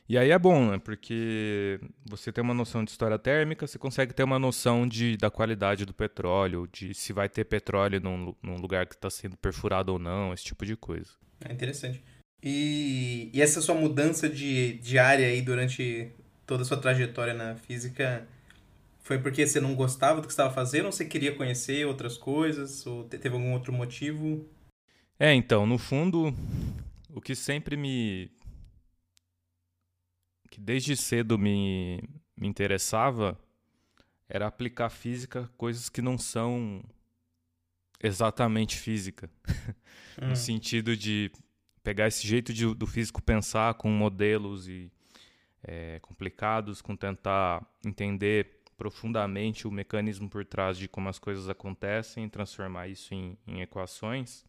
E 0.07 0.19
aí 0.19 0.31
é 0.31 0.39
bom, 0.39 0.71
né? 0.71 0.79
Porque 0.79 1.81
você 2.05 2.31
tem 2.31 2.45
uma 2.45 2.53
noção 2.53 2.85
de 2.85 2.91
história 2.91 3.19
térmica, 3.19 3.67
você 3.67 3.79
consegue 3.79 4.13
ter 4.13 4.23
uma 4.23 4.39
noção 4.39 4.87
de, 4.87 5.17
da 5.17 5.31
qualidade 5.31 5.87
do 5.87 5.95
petróleo, 5.95 6.69
de 6.71 6.93
se 6.93 7.13
vai 7.13 7.29
ter 7.29 7.45
petróleo 7.45 8.01
num, 8.01 8.35
num 8.43 8.57
lugar 8.57 8.87
que 8.87 8.95
está 8.95 9.09
sendo 9.09 9.37
perfurado 9.37 9.93
ou 9.93 9.99
não, 9.99 10.35
esse 10.35 10.45
tipo 10.45 10.67
de 10.67 10.77
coisa. 10.77 11.11
É 11.43 11.53
interessante. 11.53 12.03
E, 12.43 13.31
e 13.33 13.41
essa 13.41 13.63
sua 13.63 13.75
mudança 13.75 14.29
de, 14.29 14.75
de 14.75 14.99
área 14.99 15.27
aí 15.27 15.41
durante 15.41 16.13
toda 16.47 16.63
a 16.63 16.67
sua 16.67 16.77
trajetória 16.77 17.33
na 17.33 17.57
física 17.57 18.29
foi 19.01 19.19
porque 19.19 19.47
você 19.47 19.61
não 19.61 19.75
gostava 19.75 20.21
do 20.21 20.27
que 20.27 20.33
estava 20.33 20.53
fazendo 20.53 20.87
ou 20.87 20.93
você 20.93 21.07
queria 21.07 21.35
conhecer 21.35 21.87
outras 21.87 22.19
coisas? 22.19 22.87
Ou 22.87 23.05
teve 23.05 23.31
algum 23.31 23.53
outro 23.53 23.73
motivo? 23.73 24.47
É, 25.19 25.33
então, 25.33 25.67
no 25.67 25.79
fundo, 25.79 26.35
o 27.15 27.21
que 27.21 27.35
sempre 27.35 27.77
me, 27.77 28.31
que 30.55 30.61
desde 30.61 30.97
cedo 30.97 31.37
me, 31.37 32.01
me 32.37 32.47
interessava 32.47 33.37
era 34.29 34.47
aplicar 34.47 34.89
física 34.89 35.51
coisas 35.57 35.89
que 35.89 36.01
não 36.01 36.17
são 36.17 36.81
exatamente 38.01 38.77
física. 38.77 39.29
Hum. 40.17 40.29
no 40.29 40.37
sentido 40.37 40.97
de 40.97 41.29
pegar 41.83 42.07
esse 42.07 42.25
jeito 42.25 42.55
de, 42.55 42.73
do 42.73 42.87
físico 42.87 43.21
pensar 43.21 43.75
com 43.75 43.91
modelos 43.91 44.69
e 44.69 44.89
é, 45.61 45.99
complicados, 45.99 46.81
com 46.81 46.95
tentar 46.95 47.67
entender 47.85 48.63
profundamente 48.77 49.67
o 49.67 49.73
mecanismo 49.73 50.31
por 50.31 50.45
trás 50.45 50.79
de 50.79 50.87
como 50.87 51.09
as 51.09 51.19
coisas 51.19 51.49
acontecem, 51.49 52.29
transformar 52.29 52.87
isso 52.87 53.13
em, 53.13 53.37
em 53.45 53.61
equações 53.61 54.47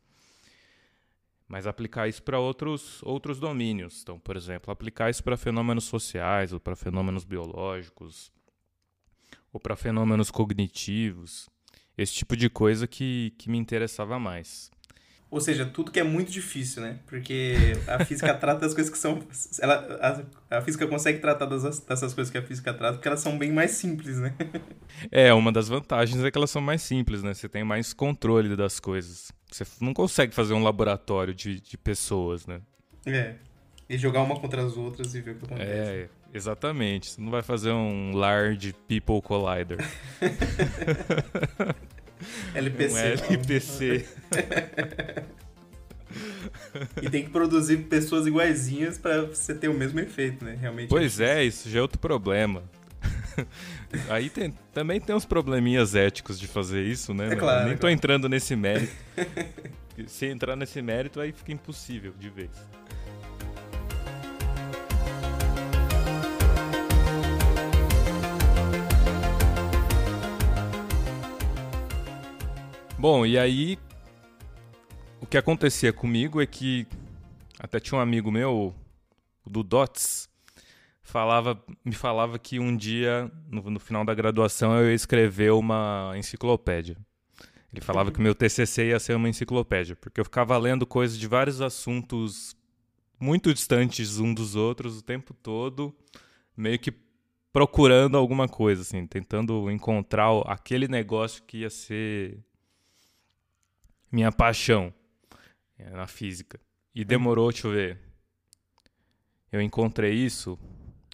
mas 1.47 1.67
aplicar 1.67 2.07
isso 2.07 2.23
para 2.23 2.39
outros, 2.39 3.01
outros 3.03 3.39
domínios. 3.39 4.01
Então, 4.01 4.19
por 4.19 4.35
exemplo, 4.35 4.71
aplicar 4.71 5.09
isso 5.09 5.23
para 5.23 5.37
fenômenos 5.37 5.85
sociais, 5.85 6.51
ou 6.51 6.59
para 6.59 6.75
fenômenos 6.75 7.23
biológicos, 7.23 8.31
ou 9.53 9.59
para 9.59 9.75
fenômenos 9.75 10.31
cognitivos. 10.31 11.49
Esse 11.97 12.13
tipo 12.13 12.35
de 12.35 12.49
coisa 12.49 12.87
que, 12.87 13.33
que 13.37 13.49
me 13.49 13.57
interessava 13.57 14.19
mais. 14.19 14.69
Ou 15.35 15.41
seja, 15.41 15.65
tudo 15.65 15.91
que 15.91 15.99
é 15.99 16.03
muito 16.03 16.31
difícil, 16.31 16.81
né? 16.81 16.97
Porque 17.05 17.73
a 17.87 18.05
física 18.05 18.33
trata 18.39 18.61
das 18.61 18.73
coisas 18.73 18.89
que 18.89 18.97
são. 18.97 19.21
Ela, 19.59 20.23
a, 20.49 20.59
a 20.59 20.61
física 20.61 20.87
consegue 20.87 21.19
tratar 21.19 21.45
das, 21.45 21.81
dessas 21.81 22.13
coisas 22.13 22.31
que 22.31 22.37
a 22.37 22.41
física 22.41 22.73
trata 22.73 22.93
porque 22.93 23.05
elas 23.09 23.19
são 23.19 23.37
bem 23.37 23.51
mais 23.51 23.71
simples, 23.71 24.17
né? 24.17 24.33
É, 25.11 25.33
uma 25.33 25.51
das 25.51 25.67
vantagens 25.67 26.23
é 26.23 26.31
que 26.31 26.37
elas 26.37 26.49
são 26.49 26.61
mais 26.61 26.81
simples, 26.81 27.21
né? 27.21 27.33
Você 27.33 27.49
tem 27.49 27.65
mais 27.65 27.91
controle 27.91 28.55
das 28.55 28.79
coisas. 28.79 29.29
Você 29.51 29.65
não 29.81 29.93
consegue 29.93 30.33
fazer 30.33 30.53
um 30.53 30.63
laboratório 30.63 31.33
de, 31.33 31.59
de 31.59 31.77
pessoas, 31.77 32.47
né? 32.47 32.61
É. 33.05 33.35
E 33.89 33.97
jogar 33.97 34.21
uma 34.21 34.39
contra 34.39 34.63
as 34.63 34.77
outras 34.77 35.13
e 35.15 35.19
ver 35.19 35.31
o 35.31 35.35
que 35.35 35.45
acontece. 35.47 35.69
É, 35.69 36.09
exatamente. 36.33 37.11
Você 37.11 37.19
não 37.19 37.29
vai 37.29 37.41
fazer 37.41 37.71
um 37.71 38.15
large 38.15 38.73
people 38.87 39.21
collider. 39.21 39.79
LPC. 42.53 42.95
Um 42.95 43.33
LPC. 43.33 44.05
e 47.01 47.09
tem 47.09 47.23
que 47.23 47.29
produzir 47.29 47.77
pessoas 47.77 48.25
iguaizinhas 48.27 48.97
para 48.97 49.23
você 49.23 49.53
ter 49.53 49.67
o 49.67 49.73
mesmo 49.73 49.99
efeito, 49.99 50.43
né? 50.43 50.57
Realmente. 50.59 50.89
Pois 50.89 51.19
é, 51.19 51.41
é 51.41 51.43
isso 51.43 51.69
já 51.69 51.79
é 51.79 51.81
outro 51.81 51.99
problema. 51.99 52.63
Aí 54.09 54.29
tem, 54.29 54.53
também 54.73 54.99
tem 54.99 55.15
uns 55.15 55.25
probleminhas 55.25 55.95
éticos 55.95 56.39
de 56.39 56.47
fazer 56.47 56.83
isso, 56.83 57.13
né? 57.13 57.33
É 57.33 57.35
claro, 57.35 57.65
nem 57.65 57.73
é 57.73 57.77
tô 57.77 57.87
entrando 57.87 58.29
nesse 58.29 58.55
mérito. 58.55 58.93
Se 60.07 60.25
entrar 60.25 60.57
nesse 60.57 60.81
mérito, 60.81 61.21
aí 61.21 61.31
fica 61.31 61.53
impossível 61.53 62.13
de 62.19 62.29
vez. 62.29 62.49
Bom, 73.07 73.23
e 73.23 73.37
aí 73.37 73.77
o 75.21 75.27
que 75.27 75.37
acontecia 75.37 75.93
comigo 75.93 76.41
é 76.41 76.45
que 76.47 76.87
até 77.59 77.79
tinha 77.79 77.99
um 77.99 78.01
amigo 78.01 78.31
meu, 78.31 78.73
do 79.45 79.61
Dots, 79.61 80.27
falava, 81.03 81.63
me 81.85 81.93
falava 81.93 82.39
que 82.39 82.59
um 82.59 82.75
dia, 82.75 83.31
no, 83.47 83.61
no, 83.69 83.79
final 83.79 84.03
da 84.03 84.15
graduação, 84.15 84.75
eu 84.75 84.89
ia 84.89 84.95
escrever 84.95 85.51
uma 85.51 86.13
enciclopédia. 86.15 86.97
Ele 87.71 87.79
falava 87.79 88.11
que 88.11 88.19
meu 88.19 88.33
TCC 88.33 88.87
ia 88.87 88.99
ser 88.99 89.15
uma 89.15 89.29
enciclopédia, 89.29 89.95
porque 89.95 90.19
eu 90.19 90.25
ficava 90.25 90.57
lendo 90.57 90.87
coisas 90.87 91.15
de 91.15 91.27
vários 91.27 91.61
assuntos 91.61 92.57
muito 93.19 93.53
distantes 93.53 94.17
um 94.17 94.33
dos 94.33 94.55
outros 94.55 94.97
o 94.97 95.03
tempo 95.03 95.31
todo, 95.31 95.95
meio 96.57 96.79
que 96.79 96.91
procurando 97.53 98.17
alguma 98.17 98.47
coisa, 98.47 98.81
assim, 98.81 99.05
tentando 99.05 99.69
encontrar 99.69 100.31
aquele 100.47 100.87
negócio 100.87 101.43
que 101.43 101.59
ia 101.59 101.69
ser 101.69 102.43
minha 104.15 104.31
paixão 104.31 104.93
é, 105.77 105.89
na 105.91 106.07
física. 106.07 106.59
E 106.93 107.03
demorou, 107.03 107.51
deixa 107.51 107.67
eu 107.67 107.71
ver. 107.71 107.99
Eu 109.51 109.61
encontrei 109.61 110.13
isso 110.13 110.57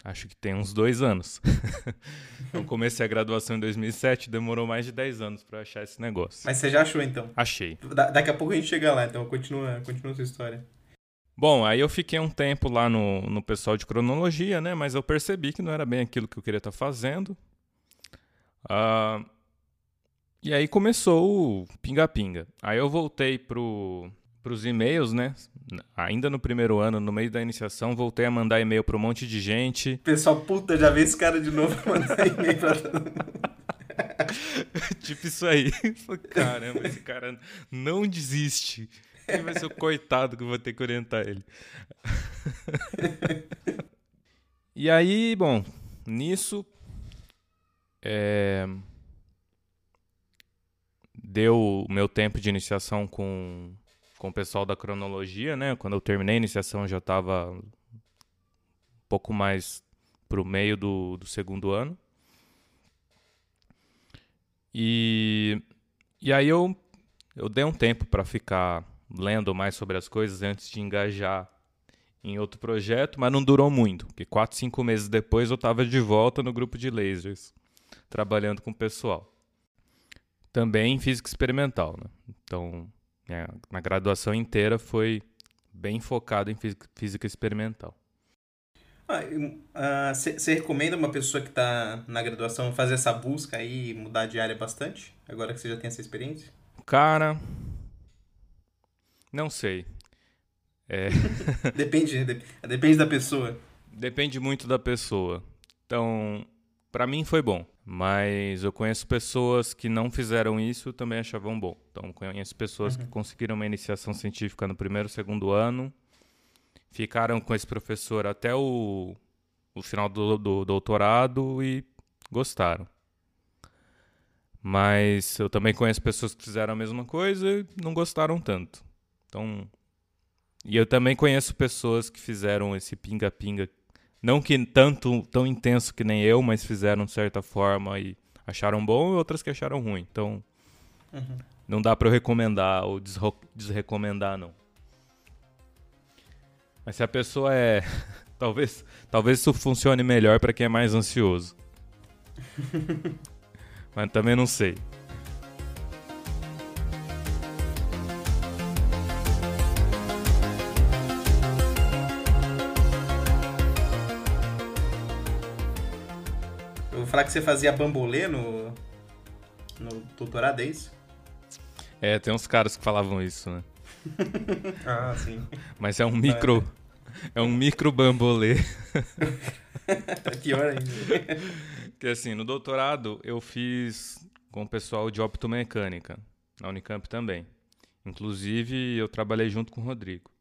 Acho 0.04 0.28
que 0.28 0.36
tem 0.36 0.54
uns 0.56 0.74
dois 0.74 1.02
anos. 1.02 1.40
eu 2.52 2.64
comecei 2.64 3.06
a 3.06 3.10
graduação 3.10 3.56
em 3.56 3.60
2007, 3.60 4.32
demorou 4.32 4.66
mais 4.66 4.86
de 4.86 4.92
10 4.92 5.22
anos 5.22 5.44
para 5.44 5.62
achar 5.62 5.84
esse 5.84 6.02
negócio. 6.02 6.42
Mas 6.44 6.58
você 6.58 6.72
já 6.72 6.82
achou 6.82 7.02
então? 7.02 7.30
Achei. 7.36 7.78
Da 7.94 8.10
daqui 8.10 8.32
a 8.32 8.34
pouco 8.34 8.52
a 8.52 8.56
gente 8.56 8.68
chega 8.68 8.94
lá, 8.94 9.06
então 9.06 9.24
continua, 9.26 9.80
continua 9.86 10.12
a 10.12 10.16
sua 10.16 10.24
história. 10.24 10.66
Bom, 11.38 11.66
aí 11.66 11.80
eu 11.80 11.88
fiquei 11.88 12.20
um 12.20 12.30
tempo 12.30 12.68
lá 12.68 12.90
no, 12.90 13.22
no 13.22 13.44
pessoal 13.44 13.78
de 13.78 13.86
cronologia, 13.86 14.60
né? 14.60 14.74
Mas 14.74 14.96
eu 14.96 15.04
percebi 15.04 15.54
que 15.54 15.62
não 15.62 15.72
era 15.72 15.86
bem 15.86 16.02
aquilo 16.02 16.28
que 16.28 16.38
eu 16.38 16.44
queria 16.44 16.58
estar 16.58 16.72
tá 16.72 16.78
fazendo. 16.78 17.38
Uh, 18.66 19.24
e 20.44 20.54
aí 20.54 20.68
começou 20.68 21.62
o 21.62 21.68
pinga-pinga. 21.82 22.48
Aí 22.62 22.78
eu 22.78 22.90
voltei 22.90 23.38
pro, 23.38 24.12
pros 24.42 24.66
e-mails, 24.66 25.14
né? 25.14 25.36
Ainda 25.96 26.30
no 26.30 26.40
primeiro 26.40 26.80
ano, 26.80 27.00
no 27.00 27.12
meio 27.12 27.30
da 27.30 27.42
iniciação, 27.42 27.96
voltei 27.96 28.26
a 28.26 28.32
mandar 28.32 28.60
e-mail 28.60 28.84
para 28.84 28.98
um 28.98 29.00
monte 29.00 29.28
de 29.28 29.40
gente. 29.40 29.98
Pessoal, 30.04 30.42
puta, 30.42 30.76
já 30.78 30.90
vi 30.90 31.02
esse 31.02 31.16
cara 31.16 31.40
de 31.40 31.52
novo 31.52 31.76
mandar 31.88 32.28
e-mail 32.28 32.58
pra 32.58 32.76
todo 32.76 32.94
mundo. 32.94 33.14
tipo 35.02 35.28
isso 35.28 35.46
aí. 35.46 35.72
Caramba, 36.32 36.88
esse 36.88 37.02
cara 37.02 37.40
não 37.70 38.08
desiste. 38.08 38.90
Quem 39.28 39.44
vai 39.44 39.54
ser 39.58 39.66
o 39.66 39.70
coitado 39.70 40.36
que 40.36 40.44
eu 40.44 40.48
vou 40.48 40.60
ter 40.60 40.74
que 40.74 40.84
orientar 40.84 41.26
ele? 41.28 41.44
e 44.76 44.90
aí, 44.90 45.36
bom, 45.36 45.64
nisso. 46.06 46.66
É... 48.02 48.68
Deu 51.32 51.58
o 51.58 51.86
meu 51.90 52.10
tempo 52.10 52.42
de 52.42 52.50
iniciação 52.50 53.08
com 53.08 53.74
com 54.18 54.28
o 54.28 54.34
pessoal 54.34 54.66
da 54.68 54.76
cronologia, 54.76 55.56
né? 55.56 55.76
Quando 55.76 55.94
eu 55.94 56.02
terminei 56.02 56.36
a 56.36 56.38
iniciação, 56.38 56.88
já 56.88 57.00
estava 57.00 57.50
um 57.52 57.64
pouco 59.10 59.34
mais 59.34 59.82
pro 60.30 60.46
meio 60.46 60.78
do, 60.78 61.18
do 61.18 61.26
segundo 61.26 61.72
ano. 61.72 61.98
E, 64.72 65.60
e 66.22 66.32
aí 66.32 66.48
eu, 66.48 66.76
eu 67.36 67.50
dei 67.50 67.64
um 67.64 67.72
tempo 67.72 68.06
para 68.06 68.24
ficar 68.24 68.86
lendo 69.10 69.56
mais 69.56 69.74
sobre 69.74 69.98
as 69.98 70.08
coisas 70.08 70.44
antes 70.44 70.70
de 70.70 70.80
engajar 70.82 71.50
em 72.24 72.38
outro 72.38 72.60
projeto, 72.60 73.20
mas 73.20 73.32
não 73.32 73.44
durou 73.44 73.72
muito, 73.72 74.06
porque 74.06 74.24
quatro, 74.24 74.56
cinco 74.56 74.84
meses 74.84 75.08
depois 75.08 75.50
eu 75.50 75.56
estava 75.56 75.84
de 75.84 76.00
volta 76.00 76.44
no 76.44 76.54
grupo 76.54 76.78
de 76.78 76.92
lasers, 76.92 77.56
trabalhando 78.08 78.62
com 78.62 78.70
o 78.70 78.76
pessoal. 78.76 79.34
Também 80.52 80.96
em 80.96 81.00
física 81.00 81.30
experimental, 81.30 81.98
né? 82.02 82.10
Então, 82.44 82.92
minha, 83.28 83.48
minha 83.70 83.82
graduação 83.82 84.34
inteira 84.34 84.78
foi 84.78 85.22
bem 85.74 86.00
focada 86.00 86.52
em 86.52 86.56
física, 86.56 86.88
física 86.96 87.26
experimental. 87.26 87.96
Você 90.14 90.30
ah, 90.30 90.54
uh, 90.54 90.56
recomenda 90.56 90.96
uma 90.96 91.12
pessoa 91.12 91.42
que 91.42 91.50
está 91.50 92.04
na 92.08 92.22
graduação 92.22 92.72
fazer 92.74 92.94
essa 92.94 93.12
busca 93.12 93.58
aí 93.58 93.90
e 93.90 93.94
mudar 93.94 94.26
de 94.26 94.40
área 94.40 94.56
bastante? 94.56 95.14
Agora 95.28 95.54
que 95.54 95.60
você 95.60 95.70
já 95.70 95.76
tem 95.76 95.88
essa 95.88 96.00
experiência? 96.00 96.52
Cara, 96.86 97.38
Não 99.32 99.50
sei. 99.50 99.86
É... 100.88 101.10
depende, 101.76 102.24
depende 102.68 102.98
da 102.98 103.08
pessoa. 103.08 103.58
Depende 103.94 104.40
muito 104.40 104.68
da 104.68 104.80
pessoa. 104.80 105.44
Então, 105.86 106.46
para 106.92 107.08
mim 107.08 107.24
foi 107.24 107.42
bom, 107.42 107.66
mas 107.86 108.64
eu 108.64 108.72
conheço 108.72 109.08
pessoas 109.08 109.74
que 109.74 109.90
não 109.90 110.12
fizeram 110.12 110.60
isso 110.60 110.90
e 110.90 110.94
também 110.94 111.20
achavam 111.20 111.60
bom. 111.60 111.76
Então, 111.92 112.14
conheço 112.14 112.56
pessoas 112.56 112.96
uhum. 112.96 113.04
que 113.04 113.08
conseguiram 113.08 113.56
uma 113.56 113.66
iniciação 113.66 114.14
científica 114.14 114.68
no 114.68 114.76
primeiro, 114.76 115.10
segundo 115.10 115.52
ano, 115.52 115.92
ficaram 116.92 117.42
com 117.42 117.56
esse 117.56 117.66
professor 117.66 118.28
até 118.28 118.54
o, 118.54 119.16
o 119.74 119.82
final 119.82 120.08
do, 120.08 120.38
do 120.38 120.66
doutorado 120.66 121.64
e 121.64 121.84
gostaram. 122.32 122.88
Mas 124.62 125.40
eu 125.40 125.50
também 125.50 125.74
conheço 125.74 126.02
pessoas 126.02 126.36
que 126.36 126.44
fizeram 126.44 126.74
a 126.74 126.76
mesma 126.76 127.04
coisa 127.04 127.48
e 127.50 127.66
não 127.82 127.96
gostaram 127.96 128.40
tanto. 128.40 128.84
Então, 129.28 129.68
e 130.64 130.78
eu 130.78 130.86
também 130.86 131.16
conheço 131.16 131.56
pessoas 131.56 132.10
que 132.10 132.20
fizeram 132.20 132.76
esse 132.76 132.96
pinga-pinga, 132.96 133.68
não 134.22 134.42
que 134.42 134.66
tanto 134.66 135.24
tão 135.24 135.48
intenso 135.48 135.94
que 135.94 136.04
nem 136.04 136.22
eu, 136.22 136.42
mas 136.42 136.64
fizeram 136.64 137.06
de 137.06 137.12
certa 137.12 137.42
forma 137.42 138.00
e 138.00 138.16
acharam 138.46 138.86
bom 138.86 139.14
e 139.14 139.16
outras 139.16 139.42
que 139.42 139.50
acharam 139.50 139.82
ruim. 139.82 140.06
Então, 140.12 140.44
uhum. 141.12 141.38
não 141.68 141.82
dá 141.82 141.96
para 141.96 142.08
eu 142.08 142.12
recomendar 142.12 142.84
ou 142.84 143.02
desrecomendar 143.56 144.38
não. 144.38 144.54
Mas 146.86 146.96
se 146.96 147.04
a 147.04 147.08
pessoa 147.08 147.54
é 147.54 147.82
talvez 148.38 148.86
talvez 149.10 149.40
isso 149.40 149.54
funcione 149.54 150.04
melhor 150.04 150.40
para 150.40 150.54
quem 150.54 150.66
é 150.66 150.70
mais 150.70 150.94
ansioso. 150.94 151.56
mas 153.96 154.12
também 154.12 154.36
não 154.36 154.46
sei. 154.46 154.76
Que 167.32 167.40
você 167.40 167.42
fazia 167.42 167.72
bambolê 167.72 168.28
no, 168.28 168.74
no 169.80 170.02
doutorado, 170.18 170.60
é 170.60 170.66
isso? 170.66 170.92
É, 172.02 172.20
tem 172.20 172.34
uns 172.34 172.46
caras 172.46 172.76
que 172.76 172.84
falavam 172.84 173.22
isso, 173.22 173.50
né? 173.50 173.64
ah, 174.86 175.16
sim. 175.16 175.42
Mas 175.80 176.02
é 176.02 176.06
um 176.06 176.12
micro. 176.12 176.62
É 177.34 177.42
um 177.42 177.48
micro 177.48 177.90
bambolê. 177.90 178.56
é 179.88 180.36
pior 180.36 180.72
ainda. 180.72 180.82
Que 181.98 182.08
assim, 182.08 182.34
no 182.34 182.44
doutorado 182.44 183.22
eu 183.24 183.40
fiz 183.40 184.28
com 184.52 184.64
o 184.64 184.68
pessoal 184.68 185.12
de 185.12 185.22
optomecânica, 185.22 186.18
na 186.60 186.68
Unicamp 186.68 187.08
também. 187.08 187.46
Inclusive, 188.04 188.98
eu 188.98 189.08
trabalhei 189.08 189.50
junto 189.50 189.72
com 189.72 189.82
o 189.82 189.84
Rodrigo. 189.84 190.32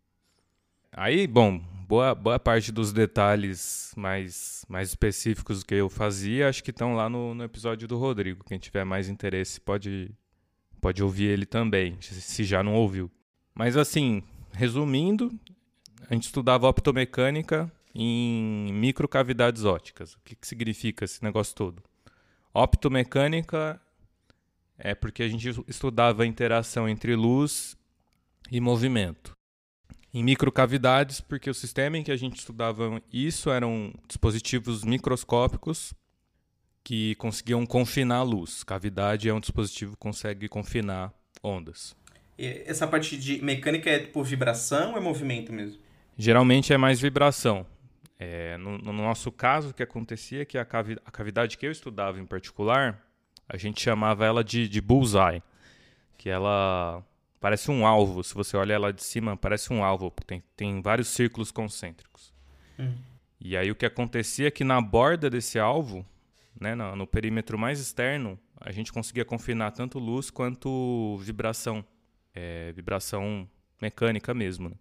Aí, 0.92 1.26
bom, 1.26 1.58
boa, 1.88 2.14
boa 2.14 2.38
parte 2.38 2.72
dos 2.72 2.92
detalhes 2.92 3.92
mais, 3.96 4.64
mais 4.68 4.88
específicos 4.88 5.62
que 5.62 5.74
eu 5.74 5.88
fazia, 5.88 6.48
acho 6.48 6.64
que 6.64 6.70
estão 6.70 6.94
lá 6.94 7.08
no, 7.08 7.32
no 7.32 7.44
episódio 7.44 7.86
do 7.86 7.96
Rodrigo. 7.96 8.44
Quem 8.44 8.58
tiver 8.58 8.84
mais 8.84 9.08
interesse 9.08 9.60
pode, 9.60 10.10
pode 10.80 11.02
ouvir 11.02 11.26
ele 11.26 11.46
também, 11.46 11.96
se 12.00 12.42
já 12.44 12.62
não 12.62 12.74
ouviu. 12.74 13.10
Mas 13.54 13.76
assim, 13.76 14.22
resumindo, 14.52 15.32
a 16.08 16.14
gente 16.14 16.24
estudava 16.24 16.68
optomecânica 16.68 17.70
em 17.94 18.72
microcavidades 18.72 19.64
ópticas. 19.64 20.14
O 20.14 20.20
que, 20.24 20.34
que 20.34 20.46
significa 20.46 21.04
esse 21.04 21.22
negócio 21.22 21.54
todo? 21.54 21.82
Optomecânica 22.52 23.80
é 24.76 24.92
porque 24.92 25.22
a 25.22 25.28
gente 25.28 25.48
estudava 25.68 26.24
a 26.24 26.26
interação 26.26 26.88
entre 26.88 27.14
luz 27.14 27.76
e 28.50 28.60
movimento. 28.60 29.36
Em 30.12 30.24
microcavidades, 30.24 31.20
porque 31.20 31.48
o 31.48 31.54
sistema 31.54 31.96
em 31.96 32.02
que 32.02 32.10
a 32.10 32.16
gente 32.16 32.36
estudava 32.36 33.00
isso 33.12 33.50
eram 33.50 33.92
dispositivos 34.08 34.84
microscópicos 34.84 35.94
que 36.82 37.14
conseguiam 37.16 37.64
confinar 37.64 38.16
a 38.16 38.22
luz. 38.22 38.64
Cavidade 38.64 39.28
é 39.28 39.34
um 39.34 39.40
dispositivo 39.40 39.92
que 39.92 39.98
consegue 39.98 40.48
confinar 40.48 41.12
ondas. 41.42 41.94
Essa 42.36 42.86
parte 42.86 43.16
de 43.16 43.42
mecânica 43.44 43.90
é 43.90 44.00
tipo 44.00 44.22
vibração 44.24 44.92
ou 44.92 44.98
é 44.98 45.00
movimento 45.00 45.52
mesmo? 45.52 45.78
Geralmente 46.16 46.72
é 46.72 46.76
mais 46.76 47.00
vibração. 47.00 47.66
É, 48.18 48.56
no, 48.58 48.76
no, 48.78 48.92
nosso 48.92 49.30
caso, 49.32 49.70
o 49.70 49.74
que 49.74 49.82
acontecia 49.82 50.42
é 50.42 50.44
que 50.44 50.58
a, 50.58 50.62
a, 50.62 51.10
cavidade 51.10 51.56
que 51.56 51.66
eu 51.66 51.70
estudava 51.70 52.20
em 52.20 52.26
particular, 52.26 53.02
a 53.48 53.56
gente 53.56 53.80
chamava 53.80 54.26
ela 54.26 54.44
de, 54.44 54.68
de 54.68 54.80
bullseye, 54.80 55.42
que 56.18 56.28
ela 56.28 57.02
parece 57.40 57.70
um 57.70 57.86
alvo. 57.86 58.22
Se 58.22 58.34
você 58.34 58.56
olha 58.56 58.74
ela 58.74 58.92
de 58.92 59.02
cima, 59.02 59.36
parece 59.36 59.72
um 59.72 59.82
alvo, 59.82 60.12
tem, 60.26 60.42
tem 60.54 60.80
vários 60.80 61.08
círculos 61.08 61.50
concêntricos. 61.50 62.32
Hum. 62.78 62.94
E 63.40 63.56
aí 63.56 63.70
o 63.70 63.74
que 63.74 63.86
acontecia 63.86 64.48
é 64.48 64.50
que 64.50 64.62
na 64.62 64.80
borda 64.80 65.30
desse 65.30 65.58
alvo, 65.58 66.06
né, 66.60 66.74
no, 66.74 66.94
no 66.94 67.06
perímetro 67.06 67.58
mais 67.58 67.80
externo, 67.80 68.38
a 68.60 68.70
gente 68.70 68.92
conseguia 68.92 69.24
confinar 69.24 69.70
tanto 69.70 69.98
luz 69.98 70.30
quanto 70.30 71.16
vibração 71.22 71.84
é, 72.34 72.70
vibração 72.72 73.48
mecânica 73.80 74.34
mesmo. 74.34 74.68
Né? 74.68 74.76